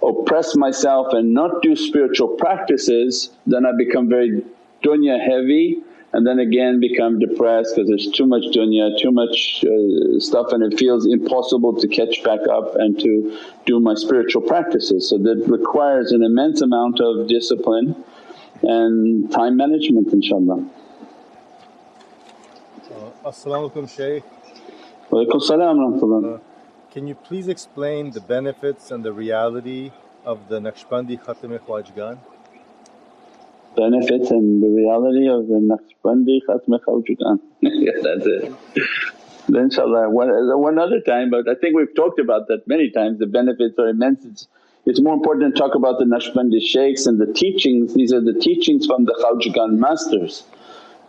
oppress 0.02 0.57
myself 0.57 1.09
and 1.12 1.35
not 1.35 1.61
do 1.61 1.76
spiritual 1.76 2.28
practices 2.28 3.33
then 3.47 3.66
I 3.66 3.73
become 3.76 4.09
very 4.09 4.42
dunya 4.83 5.21
heavy 5.23 5.83
and 6.12 6.26
then 6.26 6.38
again 6.40 6.81
become 6.81 7.19
depressed 7.19 7.75
because 7.76 7.88
there's 7.88 8.11
too 8.11 8.26
much 8.26 8.43
dunya, 8.55 8.99
too 9.00 9.12
much 9.12 9.64
uh, 9.64 10.19
stuff 10.19 10.52
and 10.52 10.62
it 10.62 10.79
feels 10.79 11.07
impossible 11.07 11.73
to 11.81 11.87
catch 11.87 12.23
back 12.25 12.40
up 12.50 12.75
and 12.75 12.99
to 12.99 13.38
do 13.64 13.79
my 13.79 13.95
spiritual 13.95 14.43
practices. 14.43 15.09
So 15.09 15.19
that 15.19 15.45
requires 15.47 16.12
an 16.12 16.23
immense 16.23 16.61
amount 16.61 17.00
of 17.00 17.29
discipline 17.29 18.05
and 18.62 19.31
time 19.31 19.57
management 19.57 20.09
inshaAllah. 20.09 20.69
Uh, 22.90 23.29
As-salamu 23.29 23.71
alaykum 23.71 23.88
Shaykh. 23.88 24.25
Walaykum 25.11 25.40
salam 25.40 26.25
uh, 26.25 26.38
Can 26.90 27.07
you 27.07 27.14
please 27.14 27.47
explain 27.47 28.11
the 28.11 28.21
benefits 28.21 28.90
and 28.90 29.05
the 29.05 29.12
reality 29.12 29.93
of 30.25 30.49
the 30.49 30.59
Naqshbandi 30.59 31.23
Khatam-e? 31.23 32.19
Benefits 33.77 34.31
and 34.31 34.62
the 34.62 34.69
reality 34.69 35.29
of 35.29 35.47
the 35.47 35.61
Naqshbandi 35.71 36.41
Khatm 36.49 36.79
Khwajagan. 36.81 37.41
yeah, 37.61 37.93
that's 38.03 38.27
it. 38.27 38.53
Then 39.49 39.71
inshaAllah 39.71 40.11
one, 40.11 40.31
uh, 40.31 40.57
one 40.57 40.79
other 40.79 41.00
time 41.00 41.31
but 41.31 41.49
I 41.49 41.55
think 41.55 41.77
we've 41.77 41.95
talked 41.95 42.21
about 42.21 42.49
that 42.49 42.67
many 42.67 42.91
times, 42.91 43.19
the 43.19 43.27
benefits 43.27 43.79
are 43.79 43.89
immense. 43.89 44.25
It's, 44.25 44.49
it's 44.87 45.00
more 45.00 45.15
important 45.15 45.55
to 45.55 45.61
talk 45.61 45.75
about 45.75 45.99
the 45.99 46.05
Naqshbandi 46.05 46.61
shaykhs 46.62 47.07
and 47.07 47.21
the 47.21 47.33
teachings, 47.33 47.95
these 47.95 48.12
are 48.12 48.21
the 48.21 48.35
teachings 48.35 48.87
from 48.87 49.05
the 49.05 49.15
Khwajagan 49.23 49.79
masters. 49.79 50.45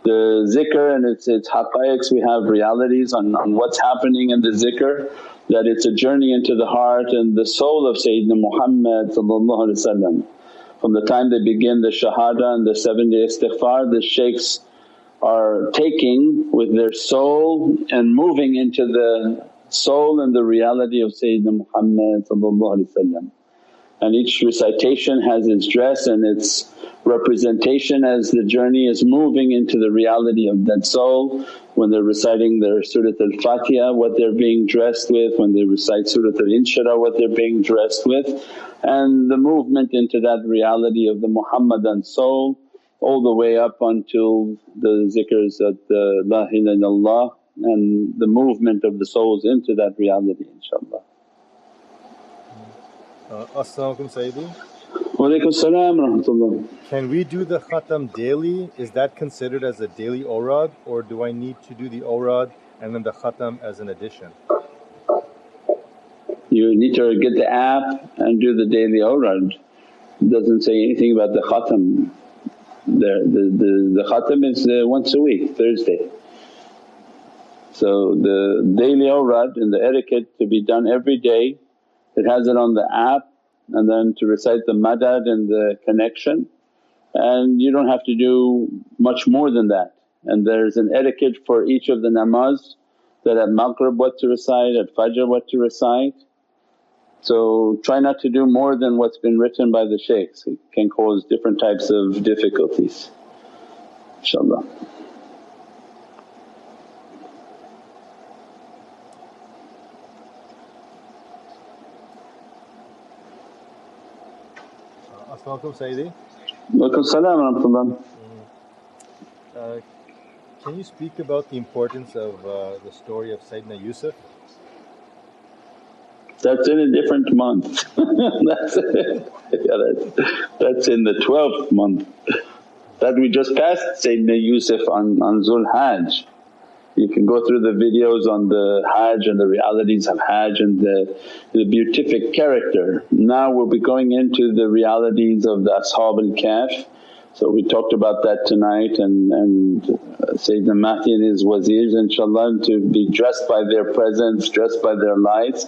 The 0.04 0.50
zikr 0.50 0.96
and 0.96 1.04
its, 1.06 1.28
its 1.28 1.48
haqqaiqs, 1.48 2.10
we 2.10 2.20
have 2.20 2.44
realities 2.44 3.12
on, 3.12 3.36
on 3.36 3.54
what's 3.54 3.80
happening 3.80 4.30
in 4.30 4.40
the 4.40 4.48
zikr 4.48 5.08
that 5.48 5.66
it's 5.66 5.86
a 5.86 5.92
journey 5.92 6.32
into 6.32 6.56
the 6.56 6.66
heart 6.66 7.10
and 7.10 7.36
the 7.36 7.46
soul 7.46 7.86
of 7.88 7.96
Sayyidina 7.96 8.34
Muhammad 8.34 9.14
from 10.82 10.92
the 10.92 11.02
time 11.02 11.30
they 11.30 11.42
begin 11.42 11.80
the 11.80 11.88
shahada 11.88 12.54
and 12.54 12.66
the 12.66 12.74
seven 12.74 13.08
day 13.10 13.24
istighfar 13.28 13.90
the 13.90 14.02
shaykhs 14.02 14.60
are 15.22 15.70
taking 15.72 16.50
with 16.52 16.74
their 16.74 16.92
soul 16.92 17.76
and 17.90 18.12
moving 18.14 18.56
into 18.56 18.86
the 18.88 19.48
soul 19.68 20.20
and 20.20 20.34
the 20.34 20.42
reality 20.42 21.00
of 21.00 21.12
Sayyidina 21.12 21.52
Muhammad 21.62 22.26
and 24.02 24.16
each 24.16 24.42
recitation 24.44 25.22
has 25.22 25.46
its 25.46 25.66
dress 25.68 26.06
and 26.08 26.26
its 26.26 26.68
representation 27.04 28.04
as 28.04 28.32
the 28.32 28.44
journey 28.44 28.86
is 28.88 29.04
moving 29.04 29.52
into 29.52 29.78
the 29.78 29.90
reality 29.90 30.48
of 30.48 30.64
that 30.64 30.84
soul. 30.84 31.46
When 31.74 31.90
they're 31.90 32.02
reciting 32.02 32.58
their 32.58 32.82
Surat 32.82 33.14
al-Fatiha 33.20 33.92
what 33.92 34.16
they're 34.16 34.34
being 34.34 34.66
dressed 34.66 35.08
with, 35.10 35.34
when 35.38 35.54
they 35.54 35.64
recite 35.64 36.08
Surat 36.08 36.34
al-Inshirah 36.34 36.98
what 36.98 37.16
they're 37.16 37.34
being 37.34 37.62
dressed 37.62 38.02
with 38.04 38.26
and 38.82 39.30
the 39.30 39.36
movement 39.36 39.90
into 39.92 40.20
that 40.20 40.42
reality 40.46 41.06
of 41.06 41.20
the 41.20 41.28
Muhammadan 41.28 42.02
soul 42.02 42.58
all 42.98 43.22
the 43.22 43.32
way 43.32 43.56
up 43.56 43.76
until 43.80 44.56
the 44.80 44.94
zikrs 45.14 45.60
of 45.60 45.78
the 45.88 46.22
La 46.26 46.46
ilaha 46.52 46.76
illallah 46.76 47.30
and 47.62 48.14
the 48.18 48.26
movement 48.26 48.82
of 48.84 48.98
the 48.98 49.06
souls 49.06 49.44
into 49.44 49.74
that 49.76 49.94
reality 49.96 50.44
inshaAllah. 50.44 51.02
Uh, 53.32 53.46
As-salamu 53.56 53.96
alaykum 53.96 54.12
Sayyidi. 54.12 54.46
Walaykum 55.16 55.54
salam 55.54 55.96
rahmatullah. 55.96 56.68
Can 56.90 57.08
we 57.08 57.24
do 57.24 57.46
the 57.46 57.60
khatam 57.60 58.12
daily? 58.12 58.70
Is 58.76 58.90
that 58.90 59.16
considered 59.16 59.64
as 59.64 59.80
a 59.80 59.88
daily 59.88 60.22
awrad 60.22 60.70
or 60.84 61.00
do 61.00 61.24
I 61.24 61.32
need 61.32 61.56
to 61.62 61.72
do 61.72 61.88
the 61.88 62.02
awrad 62.04 62.52
and 62.82 62.94
then 62.94 63.02
the 63.02 63.12
khatam 63.12 63.58
as 63.62 63.80
an 63.80 63.88
addition? 63.88 64.32
You 66.50 66.76
need 66.76 66.94
to 66.96 67.18
get 67.20 67.34
the 67.34 67.50
app 67.50 67.84
and 68.18 68.38
do 68.38 68.54
the 68.54 68.66
daily 68.66 69.00
awrad. 69.00 69.54
It 70.20 70.30
doesn't 70.30 70.60
say 70.60 70.74
anything 70.82 71.12
about 71.12 71.32
the 71.32 71.40
khatam. 71.40 72.10
The, 72.86 73.12
the, 73.34 73.42
the, 73.62 74.02
the 74.02 74.04
khatam 74.12 74.44
is 74.44 74.66
uh, 74.66 74.86
once 74.86 75.14
a 75.14 75.20
week, 75.22 75.56
Thursday. 75.56 76.06
So 77.72 78.14
the 78.14 78.74
daily 78.76 79.08
awrad 79.08 79.56
and 79.56 79.72
the 79.72 79.82
etiquette 79.82 80.38
to 80.38 80.46
be 80.46 80.62
done 80.62 80.86
every 80.86 81.16
day, 81.16 81.56
it 82.16 82.28
has 82.28 82.48
it 82.48 82.56
on 82.56 82.74
the 82.74 82.86
app 82.92 83.28
and 83.72 83.88
then 83.88 84.14
to 84.18 84.26
recite 84.26 84.60
the 84.66 84.72
madad 84.72 85.28
and 85.28 85.48
the 85.48 85.78
connection 85.84 86.46
and 87.14 87.60
you 87.60 87.70
don't 87.70 87.88
have 87.88 88.04
to 88.04 88.14
do 88.14 88.68
much 88.98 89.26
more 89.26 89.50
than 89.50 89.68
that. 89.68 89.94
And 90.24 90.46
there's 90.46 90.76
an 90.76 90.90
etiquette 90.94 91.36
for 91.46 91.66
each 91.66 91.88
of 91.88 92.00
the 92.00 92.08
namaz 92.08 92.74
that 93.24 93.36
at 93.36 93.50
maghrib 93.50 93.98
what 93.98 94.18
to 94.18 94.28
recite, 94.28 94.76
at 94.76 94.94
fajr 94.96 95.26
what 95.28 95.48
to 95.48 95.58
recite. 95.58 96.14
So 97.20 97.80
try 97.84 98.00
not 98.00 98.18
to 98.20 98.30
do 98.30 98.46
more 98.46 98.78
than 98.78 98.96
what's 98.96 99.18
been 99.18 99.38
written 99.38 99.70
by 99.70 99.84
the 99.84 99.98
shaykhs, 99.98 100.44
it 100.46 100.58
can 100.72 100.88
cause 100.88 101.24
different 101.28 101.60
types 101.60 101.90
of 101.90 102.22
difficulties 102.22 103.10
inshaAllah. 104.22 104.64
Assalamu 115.44 115.74
Sayyidi. 115.74 116.12
Walaikum 116.72 117.04
salam. 117.04 117.98
Uh, 119.56 119.80
can 120.62 120.78
you 120.78 120.84
speak 120.84 121.18
about 121.18 121.50
the 121.50 121.56
importance 121.56 122.14
of 122.14 122.46
uh, 122.46 122.78
the 122.84 122.92
story 122.92 123.32
of 123.32 123.40
Sayyidina 123.40 123.82
Yusuf? 123.82 124.14
That's 126.42 126.68
in 126.68 126.78
a 126.78 126.92
different 126.92 127.34
month. 127.34 127.84
that's, 127.96 128.78
yeah, 129.52 129.76
that's, 129.82 130.20
that's 130.60 130.88
in 130.88 131.02
the 131.02 131.14
12th 131.26 131.72
month. 131.72 132.06
That 133.00 133.16
we 133.16 133.28
just 133.28 133.56
passed 133.56 134.04
Sayyidina 134.04 134.40
Yusuf 134.40 134.88
on, 134.88 135.20
on 135.22 135.42
Zul 135.42 135.64
Hajj. 135.74 136.24
You 136.94 137.08
can 137.08 137.24
go 137.24 137.44
through 137.46 137.60
the 137.60 137.72
videos 137.72 138.30
on 138.30 138.48
the 138.48 138.82
Hajj 138.94 139.26
and 139.26 139.40
the 139.40 139.46
realities 139.46 140.06
of 140.06 140.18
Hajj 140.18 140.60
and 140.60 140.80
the, 140.80 141.18
the 141.52 141.64
beatific 141.64 142.34
character. 142.34 143.04
Now 143.10 143.50
we'll 143.50 143.66
be 143.66 143.80
going 143.80 144.12
into 144.12 144.52
the 144.52 144.68
realities 144.68 145.46
of 145.46 145.64
the 145.64 145.70
Ashab 145.70 146.18
al 146.18 146.36
Kahf. 146.36 146.86
So 147.34 147.50
we 147.50 147.62
talked 147.62 147.94
about 147.94 148.22
that 148.24 148.44
tonight 148.46 148.98
and, 148.98 149.32
and 149.32 149.84
uh, 149.90 150.34
Sayyidina 150.34 150.78
Mahdi 150.78 151.14
and 151.14 151.24
his 151.24 151.42
wazirs 151.42 151.94
inshaAllah 151.94 152.66
to 152.66 152.90
be 152.90 153.08
dressed 153.10 153.48
by 153.48 153.64
their 153.64 153.94
presence, 153.94 154.50
dressed 154.50 154.82
by 154.82 154.94
their 154.94 155.16
lights. 155.16 155.66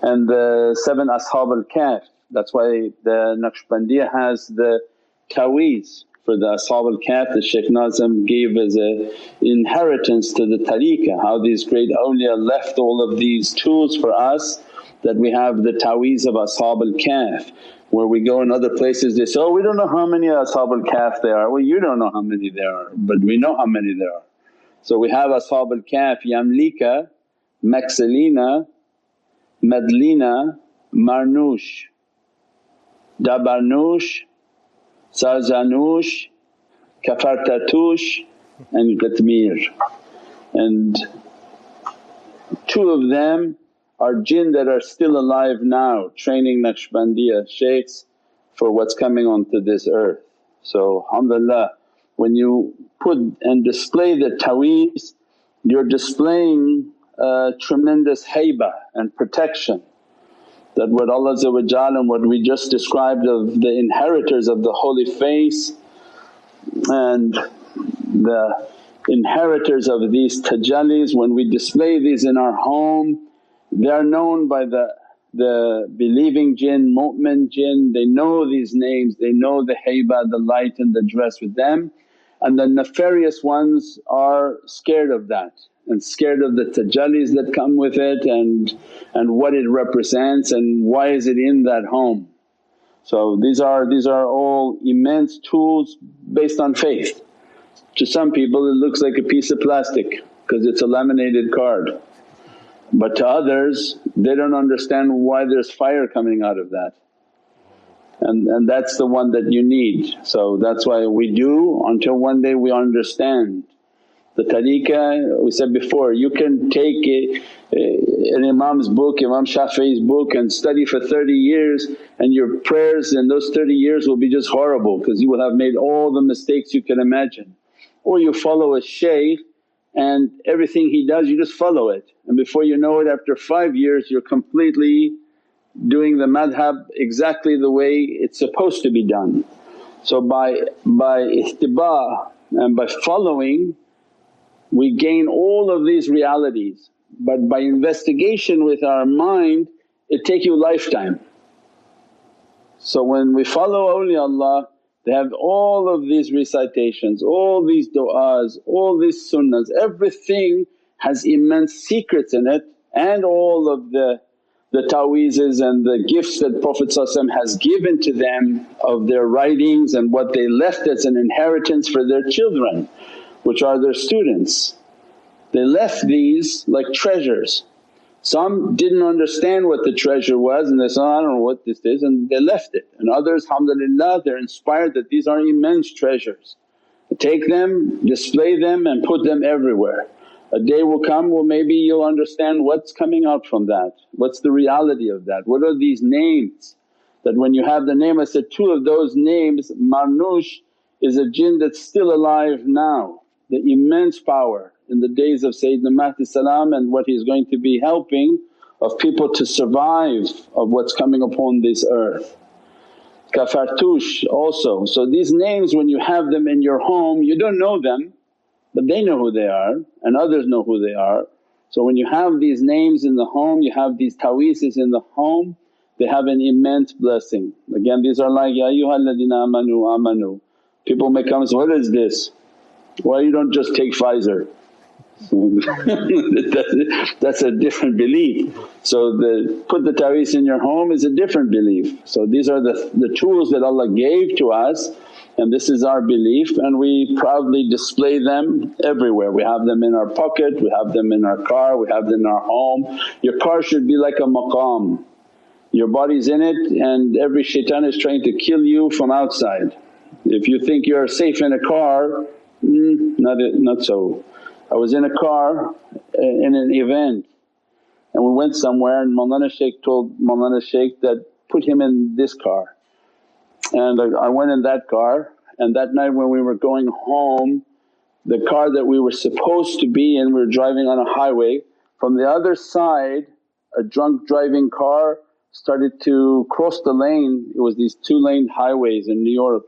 And 0.00 0.26
the 0.26 0.74
seven 0.84 1.08
Ashab 1.08 1.54
al 1.54 1.64
Kahf, 1.64 2.00
that's 2.30 2.54
why 2.54 2.92
the 3.04 3.36
Naqshbandiya 3.38 4.10
has 4.10 4.46
the 4.46 4.80
taweez 5.30 6.04
for 6.24 6.36
the 6.36 6.46
Ashab 6.46 6.92
al 6.92 6.98
Kahf 6.98 7.34
the 7.34 7.42
Shaykh 7.42 7.70
Nazim 7.70 8.24
gave 8.26 8.56
as 8.56 8.76
a 8.76 9.10
inheritance 9.40 10.32
to 10.34 10.46
the 10.46 10.58
tariqah, 10.64 11.20
how 11.20 11.42
these 11.42 11.64
great 11.64 11.90
awliya 11.90 12.36
left 12.38 12.78
all 12.78 13.02
of 13.02 13.18
these 13.18 13.52
tools 13.52 13.96
for 13.96 14.12
us 14.12 14.62
that 15.02 15.16
we 15.16 15.30
have 15.32 15.62
the 15.64 15.72
taweez 15.72 16.26
of 16.26 16.34
Ashab 16.34 16.80
al 16.80 16.92
Kahf 16.98 17.52
where 17.90 18.06
we 18.06 18.20
go 18.20 18.40
in 18.40 18.50
other 18.50 18.70
places 18.70 19.16
they 19.16 19.26
say, 19.26 19.40
oh 19.40 19.50
we 19.50 19.62
don't 19.62 19.76
know 19.76 19.88
how 19.88 20.06
many 20.06 20.28
Ashab 20.28 20.70
al 20.70 20.84
Kahf 20.84 21.22
there 21.22 21.36
are. 21.36 21.50
Well 21.50 21.62
you 21.62 21.80
don't 21.80 21.98
know 21.98 22.10
how 22.12 22.22
many 22.22 22.50
there 22.50 22.72
are 22.72 22.90
but 22.94 23.20
we 23.20 23.36
know 23.36 23.56
how 23.56 23.66
many 23.66 23.94
there 23.94 24.12
are. 24.12 24.22
So 24.82 24.98
we 24.98 25.10
have 25.10 25.30
Ashab 25.30 25.72
al 25.72 25.82
Kahf 25.92 26.18
Yamlika, 26.24 27.08
Maxilina, 27.64 28.66
Madlina, 29.62 30.56
Marnush, 30.94 31.84
Dabarnush, 33.20 34.20
Sarzanush, 35.12 36.28
Kafartatush 37.06 38.24
and 38.72 39.00
Qitmir. 39.00 39.58
And 40.54 40.96
two 42.66 42.90
of 42.90 43.10
them 43.10 43.56
are 44.00 44.14
jinn 44.16 44.52
that 44.52 44.68
are 44.68 44.80
still 44.80 45.16
alive 45.16 45.62
now 45.62 46.10
training 46.16 46.62
Naqshbandiya 46.62 47.48
shaykhs 47.48 48.04
for 48.54 48.70
what's 48.70 48.94
coming 48.94 49.26
onto 49.26 49.60
this 49.60 49.88
earth. 49.88 50.20
So 50.62 51.06
alhamdulillah 51.12 51.70
when 52.16 52.36
you 52.36 52.74
put 53.00 53.18
and 53.42 53.64
display 53.64 54.18
the 54.18 54.38
taweez 54.40 55.14
you're 55.64 55.84
displaying 55.84 56.90
uh, 57.18 57.52
tremendous 57.60 58.26
haiba 58.26 58.72
and 58.94 59.14
protection 59.14 59.82
that 60.74 60.88
what 60.88 61.10
Allah 61.10 61.36
and 61.98 62.08
what 62.08 62.26
we 62.26 62.42
just 62.42 62.70
described 62.70 63.26
of 63.26 63.60
the 63.60 63.78
inheritors 63.78 64.48
of 64.48 64.62
the 64.62 64.72
holy 64.72 65.04
face 65.04 65.72
and 66.88 67.34
the 67.34 68.68
inheritors 69.08 69.88
of 69.88 70.10
these 70.10 70.40
tajallis 70.40 71.14
when 71.14 71.34
we 71.34 71.50
display 71.50 71.98
these 71.98 72.24
in 72.24 72.36
our 72.36 72.54
home 72.54 73.28
they 73.72 73.88
are 73.88 74.04
known 74.04 74.48
by 74.48 74.64
the 74.64 74.94
the 75.34 75.90
believing 75.96 76.56
jinn, 76.56 76.94
mu'min 76.94 77.48
jinn, 77.48 77.92
they 77.94 78.04
know 78.04 78.48
these 78.48 78.74
names, 78.74 79.16
they 79.16 79.32
know 79.32 79.64
the 79.64 79.74
haiba, 79.86 80.30
the 80.30 80.38
light 80.38 80.74
and 80.78 80.94
the 80.94 81.02
dress 81.02 81.40
with 81.40 81.54
them. 81.54 81.90
And 82.42 82.58
the 82.58 82.66
nefarious 82.66 83.42
ones 83.42 83.98
are 84.08 84.58
scared 84.66 85.10
of 85.10 85.28
that 85.28 85.52
and 85.88 86.02
scared 86.02 86.42
of 86.42 86.56
the 86.56 86.64
tajallis 86.64 87.34
that 87.34 87.52
come 87.54 87.76
with 87.76 87.96
it 87.96 88.24
and, 88.24 88.72
and 89.14 89.30
what 89.30 89.54
it 89.54 89.68
represents 89.68 90.52
and 90.52 90.84
why 90.84 91.08
is 91.08 91.26
it 91.26 91.36
in 91.36 91.64
that 91.64 91.84
home. 91.84 92.28
So 93.04 93.38
these 93.40 93.60
are, 93.60 93.88
these 93.88 94.06
are 94.06 94.24
all 94.24 94.78
immense 94.84 95.38
tools 95.38 95.96
based 96.32 96.60
on 96.60 96.74
faith. 96.74 97.20
To 97.96 98.06
some 98.06 98.32
people 98.32 98.68
it 98.68 98.74
looks 98.74 99.00
like 99.00 99.18
a 99.18 99.22
piece 99.22 99.50
of 99.50 99.60
plastic 99.60 100.24
because 100.46 100.66
it's 100.66 100.82
a 100.82 100.86
laminated 100.86 101.52
card 101.52 101.90
but 102.94 103.16
to 103.16 103.26
others 103.26 103.98
they 104.16 104.34
don't 104.34 104.54
understand 104.54 105.12
why 105.12 105.44
there's 105.46 105.70
fire 105.70 106.06
coming 106.06 106.42
out 106.42 106.58
of 106.58 106.70
that 106.70 106.92
and, 108.22 108.46
and 108.46 108.68
that's 108.68 108.96
the 108.98 109.06
one 109.06 109.32
that 109.32 109.50
you 109.50 109.62
need. 109.62 110.14
So 110.22 110.56
that's 110.56 110.86
why 110.86 111.06
we 111.06 111.34
do 111.34 111.82
until 111.86 112.14
one 112.14 112.40
day 112.40 112.54
we 112.54 112.70
understand 112.70 113.64
the 114.34 114.44
tariqah 114.44 115.42
we 115.42 115.50
said 115.50 115.72
before 115.72 116.12
you 116.12 116.30
can 116.30 116.70
take 116.70 117.04
an 117.72 118.44
Imam's 118.44 118.88
book, 118.88 119.18
Imam 119.20 119.44
Shafi'i's 119.44 120.00
book 120.00 120.34
and 120.34 120.50
study 120.50 120.86
for 120.86 121.00
30 121.00 121.32
years 121.32 121.86
and 122.18 122.32
your 122.32 122.58
prayers 122.60 123.14
in 123.14 123.28
those 123.28 123.50
30 123.54 123.74
years 123.74 124.06
will 124.08 124.16
be 124.16 124.30
just 124.30 124.48
horrible 124.48 124.98
because 124.98 125.20
you 125.20 125.30
will 125.30 125.42
have 125.42 125.54
made 125.54 125.76
all 125.76 126.12
the 126.12 126.22
mistakes 126.22 126.72
you 126.72 126.82
can 126.82 126.98
imagine. 126.98 127.54
Or 128.04 128.18
you 128.18 128.32
follow 128.32 128.74
a 128.74 128.80
shaykh 128.80 129.40
and 129.94 130.30
everything 130.46 130.88
he 130.88 131.06
does 131.06 131.28
you 131.28 131.36
just 131.36 131.52
follow 131.52 131.90
it 131.90 132.08
and 132.26 132.34
before 132.34 132.64
you 132.64 132.78
know 132.78 133.00
it 133.00 133.06
after 133.06 133.36
five 133.36 133.76
years 133.76 134.06
you're 134.10 134.22
completely 134.22 135.12
doing 135.88 136.16
the 136.16 136.24
madhab 136.24 136.86
exactly 136.94 137.58
the 137.58 137.70
way 137.70 138.06
it's 138.08 138.38
supposed 138.38 138.82
to 138.82 138.90
be 138.90 139.06
done. 139.06 139.44
So 140.02 140.22
by, 140.22 140.56
by 140.86 141.20
ihtiba 141.20 142.30
and 142.52 142.74
by 142.74 142.86
following 143.04 143.76
we 144.72 144.96
gain 144.96 145.28
all 145.28 145.70
of 145.70 145.86
these 145.86 146.08
realities 146.08 146.90
but 147.20 147.48
by 147.48 147.58
investigation 147.60 148.64
with 148.64 148.82
our 148.82 149.06
mind 149.06 149.68
it 150.08 150.24
take 150.24 150.44
you 150.44 150.56
lifetime. 150.56 151.20
So 152.78 153.02
when 153.02 153.34
we 153.34 153.44
follow 153.44 153.96
awliyaullah 153.96 154.66
they 155.04 155.12
have 155.12 155.32
all 155.32 155.92
of 155.92 156.02
these 156.02 156.32
recitations, 156.32 157.24
all 157.24 157.66
these 157.66 157.88
du'as, 157.88 158.56
all 158.66 158.98
these 158.98 159.30
sunnahs, 159.32 159.66
everything 159.80 160.64
has 160.98 161.24
immense 161.24 161.74
secrets 161.74 162.34
in 162.34 162.46
it 162.46 162.62
and 162.94 163.24
all 163.24 163.68
of 163.72 163.90
the 163.90 164.20
the 164.72 164.88
ta'weezes 164.90 165.60
and 165.60 165.84
the 165.84 166.02
gifts 166.08 166.40
that 166.40 166.62
Prophet 166.62 166.94
has 167.36 167.56
given 167.58 168.00
to 168.00 168.12
them 168.14 168.66
of 168.82 169.06
their 169.06 169.26
writings 169.26 169.92
and 169.92 170.10
what 170.10 170.32
they 170.32 170.48
left 170.48 170.88
as 170.88 171.04
an 171.04 171.18
inheritance 171.18 171.88
for 171.88 172.08
their 172.08 172.26
children 172.30 172.88
which 173.42 173.62
are 173.62 173.80
their 173.80 173.94
students. 173.94 174.76
They 175.52 175.64
left 175.64 176.06
these 176.06 176.64
like 176.66 176.86
treasures. 176.94 177.64
Some 178.22 178.76
didn't 178.76 179.02
understand 179.02 179.66
what 179.66 179.82
the 179.82 179.92
treasure 179.92 180.38
was 180.38 180.70
and 180.70 180.80
they 180.80 180.88
said, 180.88 181.02
I 181.02 181.20
don't 181.20 181.34
know 181.34 181.42
what 181.42 181.64
this 181.64 181.80
is 181.84 182.02
and 182.02 182.28
they 182.28 182.40
left 182.40 182.74
it 182.74 182.88
and 182.98 183.10
others 183.10 183.46
alhamdulillah 183.50 184.22
they're 184.24 184.38
inspired 184.38 184.94
that 184.94 185.08
these 185.08 185.26
are 185.26 185.40
immense 185.40 185.92
treasures. 185.92 186.56
Take 187.18 187.48
them, 187.48 188.06
display 188.06 188.58
them 188.58 188.86
and 188.86 189.02
put 189.02 189.24
them 189.24 189.42
everywhere. 189.42 190.06
A 190.52 190.60
day 190.60 190.82
will 190.82 191.00
come 191.00 191.30
well 191.30 191.44
maybe 191.44 191.74
you'll 191.74 192.04
understand 192.04 192.64
what's 192.64 192.92
coming 192.92 193.26
out 193.26 193.46
from 193.46 193.66
that, 193.66 193.92
what's 194.12 194.40
the 194.40 194.52
reality 194.52 195.08
of 195.10 195.24
that, 195.24 195.42
what 195.46 195.64
are 195.64 195.76
these 195.76 196.00
names 196.02 196.76
that 197.24 197.36
when 197.36 197.54
you 197.54 197.64
have 197.64 197.86
the 197.86 197.94
name 197.94 198.20
I 198.20 198.24
said 198.24 198.44
two 198.50 198.70
of 198.70 198.84
those 198.84 199.14
names 199.16 199.72
Marnush 199.80 200.60
is 201.00 201.16
a 201.16 201.28
jinn 201.28 201.58
that's 201.58 201.82
still 201.82 202.14
alive 202.14 202.66
now, 202.66 203.21
the 203.52 203.62
immense 203.70 204.18
power 204.18 204.72
in 204.88 205.00
the 205.00 205.08
days 205.08 205.44
of 205.44 205.52
Sayyidina 205.52 205.92
Mahdi 205.92 206.24
salam 206.24 206.72
and 206.72 206.90
what 206.90 207.04
he's 207.06 207.22
going 207.22 207.46
to 207.50 207.58
be 207.58 207.78
helping 207.78 208.38
of 208.80 208.98
people 208.98 209.28
to 209.34 209.44
survive 209.44 210.26
of 210.56 210.70
what's 210.70 210.94
coming 210.94 211.22
upon 211.22 211.60
this 211.60 211.84
earth. 211.92 212.34
Kafartush 213.34 214.24
also. 214.26 214.86
So 214.86 215.08
these 215.08 215.32
names 215.32 215.74
when 215.74 215.90
you 215.90 216.00
have 216.00 216.30
them 216.30 216.48
in 216.48 216.62
your 216.62 216.78
home 216.78 217.22
you 217.22 217.38
don't 217.38 217.58
know 217.58 217.80
them 217.80 218.14
but 218.74 218.86
they 218.86 219.02
know 219.02 219.18
who 219.18 219.30
they 219.30 219.46
are 219.46 219.74
and 220.02 220.16
others 220.16 220.46
know 220.46 220.62
who 220.62 220.84
they 220.84 220.94
are. 220.94 221.26
So 221.68 221.84
when 221.84 221.98
you 221.98 222.08
have 222.10 222.40
these 222.40 222.62
names 222.62 223.04
in 223.04 223.16
the 223.16 223.26
home, 223.26 223.60
you 223.60 223.72
have 223.74 223.98
these 223.98 224.16
taweeses 224.16 224.76
in 224.76 224.90
the 224.90 225.00
home, 225.00 225.56
they 225.98 226.06
have 226.06 226.24
an 226.24 226.40
immense 226.40 226.94
blessing. 226.94 227.52
Again 227.76 228.00
these 228.02 228.18
are 228.18 228.30
like, 228.30 228.52
Ya 228.54 228.66
ayyuhalladhina 228.66 229.46
amanu 229.46 229.76
amanu. 229.94 230.40
People 230.86 231.10
may 231.10 231.22
come 231.22 231.42
and 231.42 231.50
say, 231.50 231.56
what 231.56 231.70
is 231.70 231.92
this? 231.92 232.30
Why 233.02 233.20
you 233.20 233.32
don't 233.32 233.52
just 233.52 233.74
take 233.74 233.92
Pfizer? 233.92 234.48
that's 237.20 237.42
a 237.42 237.52
different 237.52 237.96
belief. 237.96 238.56
So 238.82 239.16
the 239.16 239.64
put 239.68 239.84
the 239.84 239.92
taweez 239.92 240.34
in 240.34 240.44
your 240.44 240.60
home 240.60 240.90
is 240.90 241.04
a 241.04 241.10
different 241.10 241.50
belief. 241.50 242.00
So 242.04 242.26
these 242.26 242.48
are 242.48 242.60
the, 242.60 242.90
the 242.94 243.14
tools 243.14 243.50
that 243.50 243.62
Allah 243.62 243.88
gave 243.88 244.36
to 244.38 244.50
us 244.50 244.90
and 245.38 245.52
this 245.52 245.70
is 245.70 245.84
our 245.84 246.02
belief 246.02 246.50
and 246.58 246.78
we 246.78 247.16
proudly 247.18 247.68
display 247.70 248.18
them 248.18 248.74
everywhere. 248.84 249.30
We 249.30 249.42
have 249.42 249.64
them 249.64 249.82
in 249.82 249.94
our 249.94 250.08
pocket, 250.08 250.60
we 250.60 250.70
have 250.76 250.92
them 250.92 251.12
in 251.12 251.24
our 251.24 251.38
car, 251.38 251.76
we 251.78 251.88
have 251.90 252.06
them 252.06 252.20
in 252.20 252.26
our 252.26 252.40
home. 252.40 252.98
Your 253.22 253.38
car 253.38 253.62
should 253.62 253.86
be 253.86 253.96
like 253.96 254.16
a 254.18 254.26
maqam. 254.26 255.04
Your 255.70 255.88
body's 255.88 256.28
in 256.28 256.42
it 256.42 256.56
and 256.56 257.16
every 257.16 257.44
shaitan 257.44 257.84
is 257.84 257.96
trying 257.96 258.22
to 258.24 258.32
kill 258.32 258.62
you 258.62 258.90
from 258.90 259.10
outside. 259.10 259.76
If 260.24 260.48
you 260.48 260.60
think 260.60 260.86
you're 260.86 261.08
safe 261.08 261.40
in 261.40 261.52
a 261.52 261.60
car, 261.60 262.26
mm, 262.64 263.14
not, 263.18 263.38
not 263.38 263.84
so. 263.84 264.24
I 264.70 264.74
was 264.74 264.94
in 264.94 265.04
a 265.04 265.10
car 265.10 265.68
uh, 265.68 265.72
in 266.18 266.54
an 266.54 266.70
event 266.72 267.26
and 268.14 268.24
we 268.24 268.32
went 268.32 268.56
somewhere 268.56 269.02
and 269.02 269.16
Mawlana 269.16 269.50
Shaykh 269.50 269.82
told 269.82 270.18
Mawlana 270.18 270.62
Shaykh 270.62 271.00
that, 271.00 271.24
put 271.50 271.64
him 271.64 271.82
in 271.82 272.14
this 272.16 272.32
car. 272.34 272.74
And 273.74 274.00
I, 274.00 274.26
I 274.26 274.28
went 274.28 274.50
in 274.50 274.62
that 274.62 274.88
car 274.88 275.32
and 275.58 275.76
that 275.76 275.92
night 275.92 276.10
when 276.10 276.30
we 276.30 276.40
were 276.40 276.54
going 276.54 276.88
home 276.88 277.64
the 278.24 278.44
car 278.48 278.72
that 278.72 278.84
we 278.84 279.00
were 279.00 279.12
supposed 279.12 279.80
to 279.80 279.88
be 279.88 280.16
in, 280.16 280.28
we 280.28 280.40
were 280.40 280.46
driving 280.46 280.86
on 280.86 280.98
a 280.98 281.12
highway, 281.12 281.60
from 281.98 282.16
the 282.16 282.28
other 282.28 282.54
side 282.54 283.26
a 283.76 283.82
drunk 283.82 284.26
driving 284.26 284.70
car 284.70 285.18
started 285.50 285.92
to 286.02 286.46
cross 286.50 286.80
the 286.82 286.92
lane, 286.92 287.52
it 287.54 287.60
was 287.60 287.76
these 287.76 287.94
two 287.94 288.18
lane 288.18 288.48
highways 288.48 289.08
in 289.08 289.22
New 289.22 289.32
York 289.32 289.64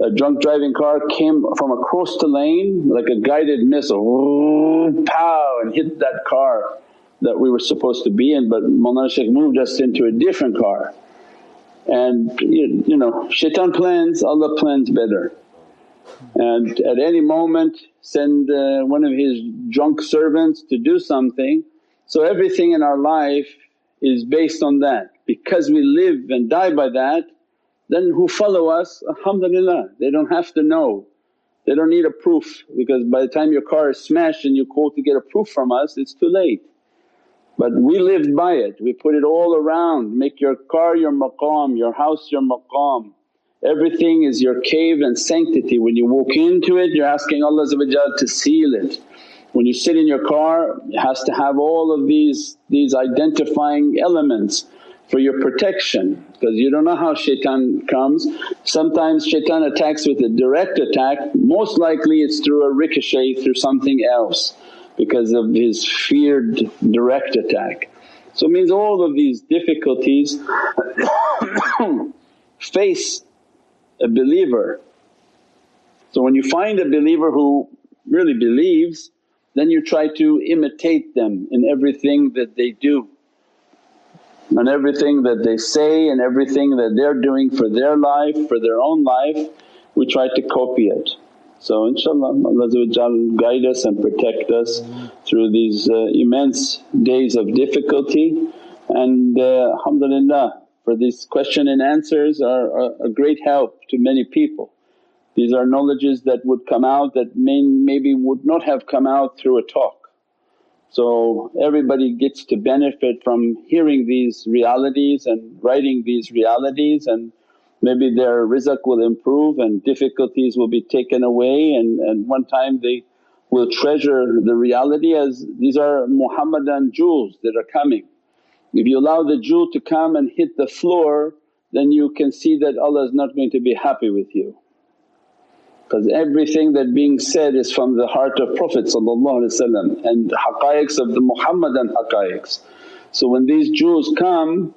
a 0.00 0.10
drunk 0.10 0.40
driving 0.40 0.74
car 0.74 1.00
came 1.08 1.44
from 1.56 1.70
across 1.70 2.16
the 2.18 2.26
lane 2.26 2.88
like 2.88 3.06
a 3.06 3.20
guided 3.20 3.60
missile, 3.60 4.92
pow 5.06 5.60
and 5.62 5.74
hit 5.74 5.98
that 6.00 6.24
car 6.26 6.78
that 7.22 7.38
we 7.38 7.50
were 7.50 7.60
supposed 7.60 8.04
to 8.04 8.10
be 8.10 8.32
in 8.32 8.48
but 8.48 8.62
Mawlana 8.64 9.10
Shaykh 9.10 9.30
moved 9.30 9.56
us 9.56 9.80
into 9.80 10.04
a 10.06 10.12
different 10.12 10.58
car. 10.58 10.92
And 11.86 12.38
you, 12.40 12.96
know 12.96 13.28
shaitan 13.30 13.72
plans, 13.72 14.22
Allah 14.22 14.56
plans 14.58 14.90
better. 14.90 15.32
And 16.34 16.80
at 16.80 16.98
any 16.98 17.20
moment 17.20 17.78
send 18.00 18.50
uh, 18.50 18.82
one 18.84 19.04
of 19.04 19.12
his 19.12 19.40
drunk 19.70 20.02
servants 20.02 20.62
to 20.70 20.78
do 20.78 20.98
something. 20.98 21.62
So 22.06 22.22
everything 22.22 22.72
in 22.72 22.82
our 22.82 22.98
life 22.98 23.48
is 24.02 24.24
based 24.24 24.62
on 24.62 24.80
that. 24.80 25.12
Because 25.26 25.70
we 25.70 25.82
live 25.82 26.28
and 26.28 26.50
die 26.50 26.74
by 26.74 26.90
that 26.90 27.24
then 27.88 28.10
who 28.14 28.28
follow 28.28 28.68
us 28.68 29.02
alhamdulillah 29.08 29.88
they 30.00 30.10
don't 30.10 30.32
have 30.32 30.52
to 30.54 30.62
know, 30.62 31.06
they 31.66 31.74
don't 31.74 31.90
need 31.90 32.04
a 32.04 32.10
proof 32.10 32.64
because 32.76 33.04
by 33.04 33.20
the 33.20 33.28
time 33.28 33.52
your 33.52 33.62
car 33.62 33.90
is 33.90 33.98
smashed 33.98 34.44
and 34.44 34.56
you 34.56 34.66
call 34.66 34.90
to 34.90 35.02
get 35.02 35.16
a 35.16 35.20
proof 35.20 35.48
from 35.48 35.72
us 35.72 35.96
it's 35.96 36.14
too 36.14 36.28
late. 36.28 36.62
But 37.56 37.72
we 37.72 38.00
lived 38.00 38.34
by 38.34 38.54
it, 38.54 38.80
we 38.80 38.92
put 38.92 39.14
it 39.14 39.22
all 39.22 39.54
around, 39.54 40.18
make 40.18 40.40
your 40.40 40.56
car 40.56 40.96
your 40.96 41.12
maqam, 41.12 41.78
your 41.78 41.92
house 41.92 42.28
your 42.30 42.42
maqam. 42.42 43.12
Everything 43.64 44.24
is 44.24 44.42
your 44.42 44.60
cave 44.60 45.00
and 45.00 45.18
sanctity. 45.18 45.78
When 45.78 45.96
you 45.96 46.06
walk 46.06 46.34
into 46.34 46.78
it 46.78 46.90
you're 46.90 47.06
asking 47.06 47.42
Allah 47.42 47.66
to 48.18 48.28
seal 48.28 48.74
it. 48.74 49.00
When 49.52 49.66
you 49.66 49.72
sit 49.72 49.96
in 49.96 50.06
your 50.06 50.26
car 50.26 50.80
it 50.88 50.98
has 50.98 51.22
to 51.24 51.32
have 51.32 51.58
all 51.58 51.92
of 51.92 52.08
these, 52.08 52.56
these 52.68 52.94
identifying 52.94 53.98
elements 54.02 54.66
for 55.08 55.18
your 55.18 55.40
protection 55.40 56.24
because 56.32 56.54
you 56.54 56.70
don't 56.70 56.84
know 56.84 56.96
how 56.96 57.14
shaitan 57.14 57.86
comes. 57.86 58.26
Sometimes 58.64 59.26
shaitan 59.26 59.62
attacks 59.62 60.06
with 60.06 60.18
a 60.18 60.28
direct 60.28 60.78
attack, 60.78 61.18
most 61.34 61.78
likely 61.78 62.22
it's 62.22 62.40
through 62.40 62.64
a 62.64 62.72
ricochet 62.72 63.34
through 63.34 63.54
something 63.54 64.04
else 64.04 64.54
because 64.96 65.32
of 65.32 65.54
his 65.54 65.86
feared 65.86 66.70
direct 66.90 67.36
attack. 67.36 67.90
So 68.32 68.46
it 68.46 68.50
means 68.50 68.70
all 68.70 69.04
of 69.04 69.14
these 69.14 69.42
difficulties 69.42 70.38
face 72.58 73.22
a 74.00 74.08
believer. 74.08 74.80
So 76.12 76.22
when 76.22 76.34
you 76.34 76.48
find 76.48 76.80
a 76.80 76.84
believer 76.84 77.30
who 77.30 77.68
really 78.08 78.34
believes 78.34 79.10
then 79.54 79.70
you 79.70 79.82
try 79.82 80.08
to 80.08 80.42
imitate 80.44 81.14
them 81.14 81.48
in 81.50 81.68
everything 81.70 82.32
that 82.34 82.56
they 82.56 82.72
do 82.72 83.08
and 84.50 84.68
everything 84.68 85.22
that 85.22 85.42
they 85.44 85.56
say 85.56 86.08
and 86.08 86.20
everything 86.20 86.70
that 86.70 86.94
they're 86.96 87.20
doing 87.20 87.50
for 87.50 87.68
their 87.68 87.96
life, 87.96 88.36
for 88.48 88.60
their 88.60 88.80
own 88.80 89.04
life, 89.04 89.48
we 89.94 90.06
try 90.06 90.28
to 90.34 90.42
copy 90.42 90.88
it. 90.88 91.10
So 91.60 91.90
inshaAllah 91.90 92.44
Allah 92.44 93.36
guide 93.36 93.64
us 93.64 93.84
and 93.84 94.00
protect 94.00 94.50
us 94.50 94.82
through 95.26 95.50
these 95.50 95.88
uh, 95.88 96.06
immense 96.12 96.82
days 97.02 97.36
of 97.36 97.52
difficulty 97.54 98.52
and 98.90 99.38
uh, 99.38 99.72
alhamdulillah 99.78 100.60
for 100.84 100.94
these 100.94 101.26
question 101.30 101.66
and 101.66 101.80
answers 101.80 102.42
are, 102.42 102.70
are 102.78 102.92
a 103.02 103.08
great 103.08 103.38
help 103.44 103.80
to 103.88 103.98
many 103.98 104.24
people. 104.24 104.72
These 105.34 105.52
are 105.52 105.66
knowledges 105.66 106.22
that 106.24 106.44
would 106.44 106.66
come 106.68 106.84
out 106.84 107.14
that 107.14 107.34
may, 107.34 107.62
maybe 107.62 108.14
would 108.14 108.44
not 108.44 108.62
have 108.64 108.86
come 108.86 109.06
out 109.06 109.38
through 109.38 109.58
a 109.58 109.62
talk. 109.62 110.03
So 110.94 111.50
everybody 111.60 112.14
gets 112.14 112.44
to 112.44 112.56
benefit 112.56 113.16
from 113.24 113.56
hearing 113.66 114.06
these 114.06 114.46
realities 114.48 115.26
and 115.26 115.58
writing 115.60 116.04
these 116.06 116.30
realities 116.30 117.08
and 117.08 117.32
maybe 117.82 118.14
their 118.14 118.46
rizq 118.46 118.78
will 118.84 119.04
improve 119.04 119.58
and 119.58 119.82
difficulties 119.82 120.56
will 120.56 120.68
be 120.68 120.82
taken 120.82 121.24
away 121.24 121.72
and, 121.72 121.98
and 121.98 122.28
one 122.28 122.44
time 122.44 122.78
they 122.80 123.02
will 123.50 123.68
treasure 123.72 124.40
the 124.44 124.54
reality 124.54 125.14
as 125.14 125.44
these 125.58 125.76
are 125.76 126.06
Muhammadan 126.06 126.92
jewels 126.94 127.38
that 127.42 127.56
are 127.58 127.66
coming. 127.72 128.06
If 128.72 128.86
you 128.86 129.00
allow 129.00 129.24
the 129.24 129.40
jewel 129.40 129.68
to 129.72 129.80
come 129.80 130.14
and 130.14 130.30
hit 130.36 130.56
the 130.56 130.68
floor 130.68 131.34
then 131.72 131.90
you 131.90 132.14
can 132.16 132.30
see 132.30 132.56
that 132.58 132.78
Allah 132.78 133.06
is 133.06 133.12
not 133.12 133.34
going 133.34 133.50
to 133.50 133.60
be 133.60 133.74
happy 133.74 134.10
with 134.10 134.32
you 134.32 134.56
because 135.94 136.10
everything 136.12 136.72
that 136.72 136.92
being 136.92 137.20
said 137.20 137.54
is 137.54 137.70
from 137.70 137.96
the 137.96 138.06
heart 138.08 138.40
of 138.40 138.56
Prophet 138.56 138.92
and 138.92 140.30
haqqaiqs 140.32 140.98
of 140.98 141.14
the 141.14 141.20
Muhammadan 141.20 141.94
haqqaiqs. 141.94 142.60
So 143.12 143.28
when 143.28 143.46
these 143.46 143.70
jewels 143.70 144.12
come 144.18 144.74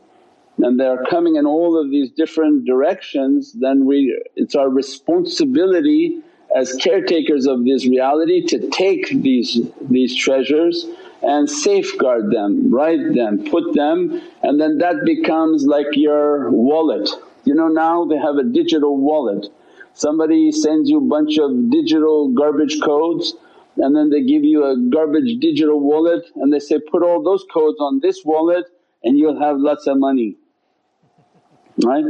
and 0.59 0.79
they 0.79 0.85
are 0.85 1.03
coming 1.09 1.35
in 1.35 1.47
all 1.47 1.79
of 1.79 1.89
these 1.89 2.11
different 2.11 2.65
directions 2.65 3.53
then 3.53 3.85
we 3.85 4.15
it's 4.35 4.55
our 4.55 4.69
responsibility 4.69 6.21
as 6.55 6.75
caretakers 6.75 7.47
of 7.47 7.65
this 7.65 7.87
reality 7.87 8.45
to 8.47 8.69
take 8.69 9.09
these, 9.09 9.59
these 9.81 10.15
treasures 10.15 10.85
and 11.23 11.49
safeguard 11.49 12.31
them, 12.31 12.71
write 12.71 13.15
them, 13.15 13.43
put 13.45 13.73
them 13.73 14.21
and 14.43 14.61
then 14.61 14.77
that 14.77 15.03
becomes 15.03 15.65
like 15.65 15.87
your 15.93 16.51
wallet. 16.51 17.09
You 17.43 17.55
know 17.55 17.69
now 17.69 18.05
they 18.05 18.17
have 18.17 18.35
a 18.35 18.43
digital 18.43 18.97
wallet 18.97 19.47
Somebody 19.97 20.51
sends 20.51 20.91
you 20.91 20.99
a 20.99 21.09
bunch 21.09 21.39
of 21.39 21.71
digital 21.71 22.29
garbage 22.29 22.79
codes 22.83 23.33
and 23.77 23.95
then 23.95 24.11
they 24.11 24.21
give 24.21 24.43
you 24.43 24.63
a 24.63 24.77
garbage 24.77 25.39
digital 25.39 25.79
wallet 25.79 26.23
and 26.35 26.53
they 26.53 26.59
say, 26.59 26.77
put 26.77 27.01
all 27.01 27.23
those 27.23 27.43
codes 27.51 27.77
on 27.79 27.99
this 27.99 28.21
wallet 28.23 28.65
and 29.03 29.17
you'll 29.17 29.39
have 29.39 29.57
lots 29.57 29.87
of 29.87 29.97
money, 29.97 30.35
right? 31.83 32.05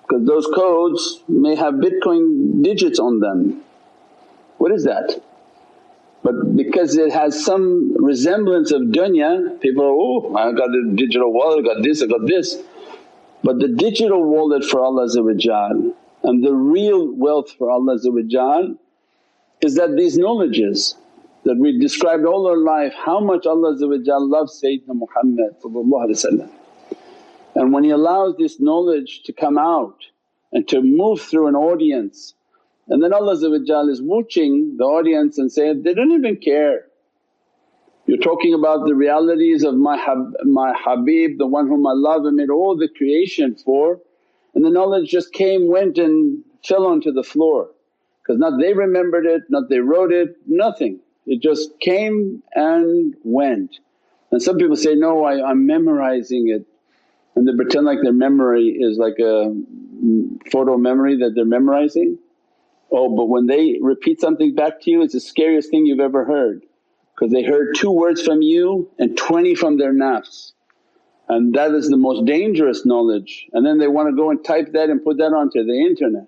Because 0.00 0.26
those 0.26 0.46
codes 0.54 1.22
may 1.28 1.54
have 1.54 1.74
Bitcoin 1.74 2.62
digits 2.62 2.98
on 2.98 3.20
them. 3.20 3.60
What 4.56 4.72
is 4.72 4.84
that? 4.84 5.22
But 6.22 6.56
because 6.56 6.96
it 6.96 7.12
has 7.12 7.44
some 7.44 7.94
resemblance 8.02 8.72
of 8.72 8.80
dunya, 8.84 9.60
people 9.60 9.84
are, 9.84 9.92
oh 9.92 10.34
I 10.34 10.52
got 10.52 10.70
a 10.70 10.92
digital 10.94 11.30
wallet, 11.30 11.66
I 11.66 11.74
got 11.74 11.82
this, 11.82 12.02
I 12.02 12.06
got 12.06 12.26
this. 12.26 12.56
But 13.44 13.58
the 13.58 13.68
digital 13.68 14.24
wallet 14.24 14.64
for 14.64 14.80
Allah 14.80 15.08
and 16.28 16.44
the 16.44 16.52
real 16.52 17.10
wealth 17.16 17.50
for 17.58 17.70
Allah 17.70 17.94
is 17.94 19.74
that 19.76 19.96
these 19.96 20.18
knowledges 20.18 20.94
that 21.44 21.56
we 21.56 21.78
described 21.78 22.26
all 22.26 22.46
our 22.46 22.58
life 22.58 22.92
how 22.94 23.18
much 23.18 23.46
Allah 23.46 23.74
loves 23.80 24.60
Sayyidina 24.62 24.94
Muhammad 25.04 25.56
And 27.54 27.72
when 27.72 27.84
He 27.84 27.90
allows 27.90 28.36
this 28.36 28.60
knowledge 28.60 29.22
to 29.24 29.32
come 29.32 29.56
out 29.56 29.96
and 30.52 30.68
to 30.68 30.82
move 30.82 31.22
through 31.22 31.46
an 31.46 31.56
audience 31.56 32.34
and 32.88 33.02
then 33.02 33.14
Allah 33.14 33.32
is 33.90 34.02
watching 34.02 34.76
the 34.78 34.84
audience 34.84 35.38
and 35.38 35.50
saying, 35.50 35.82
they 35.82 35.94
don't 35.94 36.12
even 36.12 36.36
care. 36.36 36.84
You're 38.06 38.18
talking 38.18 38.52
about 38.52 38.86
the 38.86 38.94
realities 38.94 39.64
of 39.64 39.76
my, 39.76 39.96
hab, 39.96 40.34
my 40.44 40.74
Habib, 40.76 41.38
the 41.38 41.46
one 41.46 41.68
whom 41.68 41.86
I 41.86 41.92
love 41.94 42.22
made 42.32 42.50
all 42.50 42.76
the 42.76 42.88
creation 42.96 43.56
for 43.64 44.00
and 44.54 44.64
the 44.64 44.70
knowledge 44.70 45.08
just 45.10 45.32
came, 45.32 45.68
went 45.68 45.98
and 45.98 46.42
fell 46.66 46.86
onto 46.86 47.12
the 47.12 47.22
floor 47.22 47.70
because 48.22 48.38
not 48.38 48.58
they 48.60 48.74
remembered 48.74 49.26
it, 49.26 49.42
not 49.48 49.68
they 49.68 49.80
wrote 49.80 50.12
it, 50.12 50.36
nothing. 50.46 51.00
It 51.26 51.42
just 51.42 51.78
came 51.80 52.42
and 52.54 53.14
went. 53.24 53.78
And 54.30 54.42
some 54.42 54.56
people 54.58 54.76
say, 54.76 54.94
no 54.94 55.24
I, 55.24 55.50
I'm 55.50 55.66
memorizing 55.66 56.48
it 56.48 56.66
and 57.36 57.46
they 57.46 57.54
pretend 57.54 57.86
like 57.86 58.00
their 58.02 58.12
memory 58.12 58.76
is 58.80 58.98
like 58.98 59.16
a 59.18 59.54
mm, 59.54 60.38
photo 60.50 60.76
memory 60.76 61.16
that 61.18 61.32
they're 61.34 61.44
memorizing. 61.44 62.18
Oh 62.90 63.14
but 63.14 63.26
when 63.26 63.46
they 63.46 63.78
repeat 63.80 64.20
something 64.20 64.54
back 64.54 64.80
to 64.82 64.90
you 64.90 65.02
it's 65.02 65.14
the 65.14 65.20
scariest 65.20 65.70
thing 65.70 65.86
you've 65.86 66.00
ever 66.00 66.24
heard 66.24 66.62
because 67.14 67.32
they 67.32 67.42
heard 67.44 67.74
two 67.76 67.90
words 67.90 68.22
from 68.22 68.42
you 68.42 68.90
and 68.98 69.16
20 69.16 69.54
from 69.54 69.78
their 69.78 69.92
nafs 69.92 70.52
and 71.28 71.54
that 71.54 71.72
is 71.72 71.88
the 71.88 71.96
most 71.96 72.24
dangerous 72.24 72.86
knowledge. 72.86 73.48
And 73.52 73.64
then 73.64 73.78
they 73.78 73.88
want 73.88 74.08
to 74.08 74.16
go 74.16 74.30
and 74.30 74.42
type 74.42 74.72
that 74.72 74.88
and 74.88 75.04
put 75.04 75.18
that 75.18 75.32
onto 75.32 75.64
the 75.64 75.80
internet. 75.86 76.26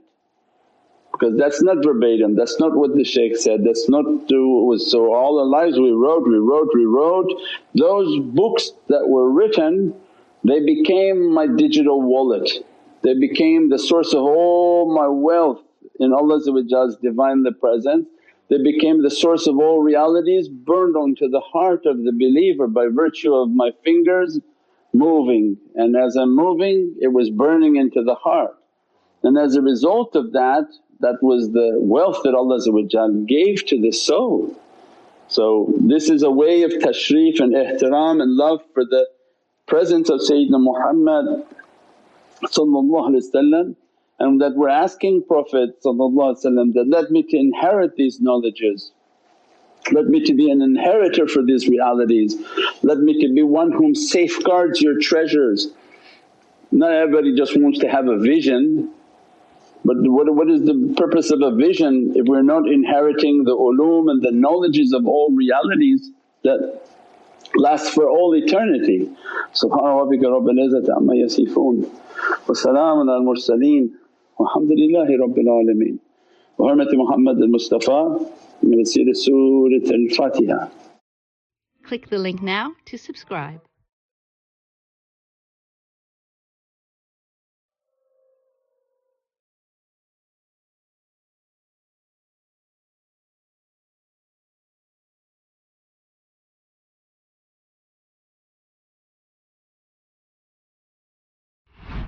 Because 1.12 1.36
that's 1.36 1.62
not 1.62 1.84
verbatim, 1.84 2.36
that's 2.36 2.58
not 2.60 2.76
what 2.76 2.94
the 2.94 3.04
shaykh 3.04 3.36
said, 3.36 3.64
that's 3.64 3.88
not 3.88 4.04
to 4.28 4.78
so 4.78 5.12
all 5.12 5.38
our 5.38 5.44
lives 5.44 5.78
we 5.78 5.90
wrote, 5.90 6.26
we 6.26 6.38
wrote, 6.38 6.70
we 6.74 6.84
wrote. 6.84 7.30
Those 7.74 8.20
books 8.20 8.72
that 8.88 9.08
were 9.08 9.30
written 9.30 9.94
they 10.42 10.60
became 10.60 11.32
my 11.32 11.46
digital 11.46 12.00
wallet, 12.00 12.50
they 13.02 13.14
became 13.18 13.68
the 13.68 13.78
source 13.78 14.14
of 14.14 14.22
all 14.22 14.94
my 14.94 15.06
wealth 15.06 15.60
in 15.98 16.12
Allah's 16.12 16.48
Divinely 17.02 17.52
Presence. 17.52 18.06
They 18.48 18.62
became 18.62 19.02
the 19.02 19.10
source 19.10 19.46
of 19.46 19.58
all 19.58 19.82
realities 19.82 20.48
burned 20.48 20.96
onto 20.96 21.28
the 21.28 21.40
heart 21.40 21.84
of 21.84 22.02
the 22.04 22.12
believer 22.12 22.66
by 22.66 22.86
virtue 22.90 23.34
of 23.34 23.50
my 23.50 23.70
fingers 23.84 24.40
moving 24.92 25.56
and 25.74 25.96
as 25.96 26.16
I'm 26.16 26.34
moving 26.34 26.96
it 27.00 27.08
was 27.08 27.30
burning 27.30 27.76
into 27.76 28.02
the 28.02 28.14
heart. 28.14 28.56
And 29.22 29.38
as 29.38 29.56
a 29.56 29.62
result 29.62 30.16
of 30.16 30.32
that, 30.32 30.66
that 31.00 31.18
was 31.22 31.50
the 31.52 31.72
wealth 31.76 32.20
that 32.24 32.34
Allah 32.34 32.58
gave 33.26 33.66
to 33.66 33.80
the 33.80 33.92
soul. 33.92 34.56
So 35.28 35.72
this 35.78 36.10
is 36.10 36.22
a 36.22 36.30
way 36.30 36.62
of 36.62 36.72
tashrif 36.72 37.40
and 37.40 37.54
ihtiram 37.54 38.20
and 38.20 38.36
love 38.36 38.62
for 38.74 38.84
the 38.84 39.06
presence 39.66 40.10
of 40.10 40.20
Sayyidina 40.20 40.60
Muhammad 40.60 41.46
and 44.18 44.40
that 44.40 44.52
we're 44.56 44.68
asking 44.68 45.24
Prophet 45.24 45.82
that, 45.82 46.86
let 46.88 47.10
me 47.10 47.22
to 47.22 47.36
inherit 47.36 47.96
these 47.96 48.20
knowledges, 48.20 48.92
let 49.92 50.06
me 50.06 50.22
to 50.24 50.34
be 50.34 50.50
an 50.50 50.62
inheritor 50.62 51.26
for 51.26 51.42
these 51.44 51.68
realities, 51.68 52.36
let 52.82 52.98
me 52.98 53.20
to 53.26 53.32
be 53.32 53.42
one 53.42 53.72
whom 53.72 53.94
safeguards 53.94 54.80
your 54.80 54.98
treasures. 54.98 55.68
Not 56.70 56.92
everybody 56.92 57.34
just 57.34 57.56
wants 57.60 57.78
to 57.80 57.88
have 57.88 58.06
a 58.06 58.18
vision 58.18 58.92
but 59.84 59.96
what, 60.00 60.34
what 60.34 60.50
is 60.50 60.60
the 60.62 60.94
purpose 60.96 61.30
of 61.30 61.40
a 61.40 61.54
vision 61.54 62.12
if 62.14 62.26
we're 62.26 62.42
not 62.42 62.68
inheriting 62.68 63.44
the 63.44 63.56
ulum 63.56 64.10
and 64.10 64.22
the 64.22 64.30
knowledges 64.30 64.92
of 64.92 65.06
all 65.06 65.30
realities 65.34 66.10
that 66.44 66.82
last 67.56 67.92
for 67.94 68.08
all 68.08 68.34
eternity. 68.34 69.08
Subhana 69.54 70.04
rabbika 70.04 70.28
rabbil 70.28 70.60
izzati 70.68 70.94
amma 70.96 71.14
yasifoon 71.14 71.88
wa 72.46 72.54
salaamun 72.54 73.08
al 73.08 73.22
mursaleen 73.22 73.90
walhamdulillahi 74.38 75.18
rabbil 75.18 75.48
alameen. 75.48 75.98
Wa 76.58 76.68
hurmati 76.70 76.94
Muhammad 76.96 77.40
al-Mustafa 77.40 78.18
min 78.62 78.84
Surat 78.84 79.90
al-Fatiha. 79.90 80.70
Click 81.82 82.08
the 82.08 82.18
link 82.18 82.42
now 82.42 82.72
to 82.86 82.98
subscribe. 82.98 83.60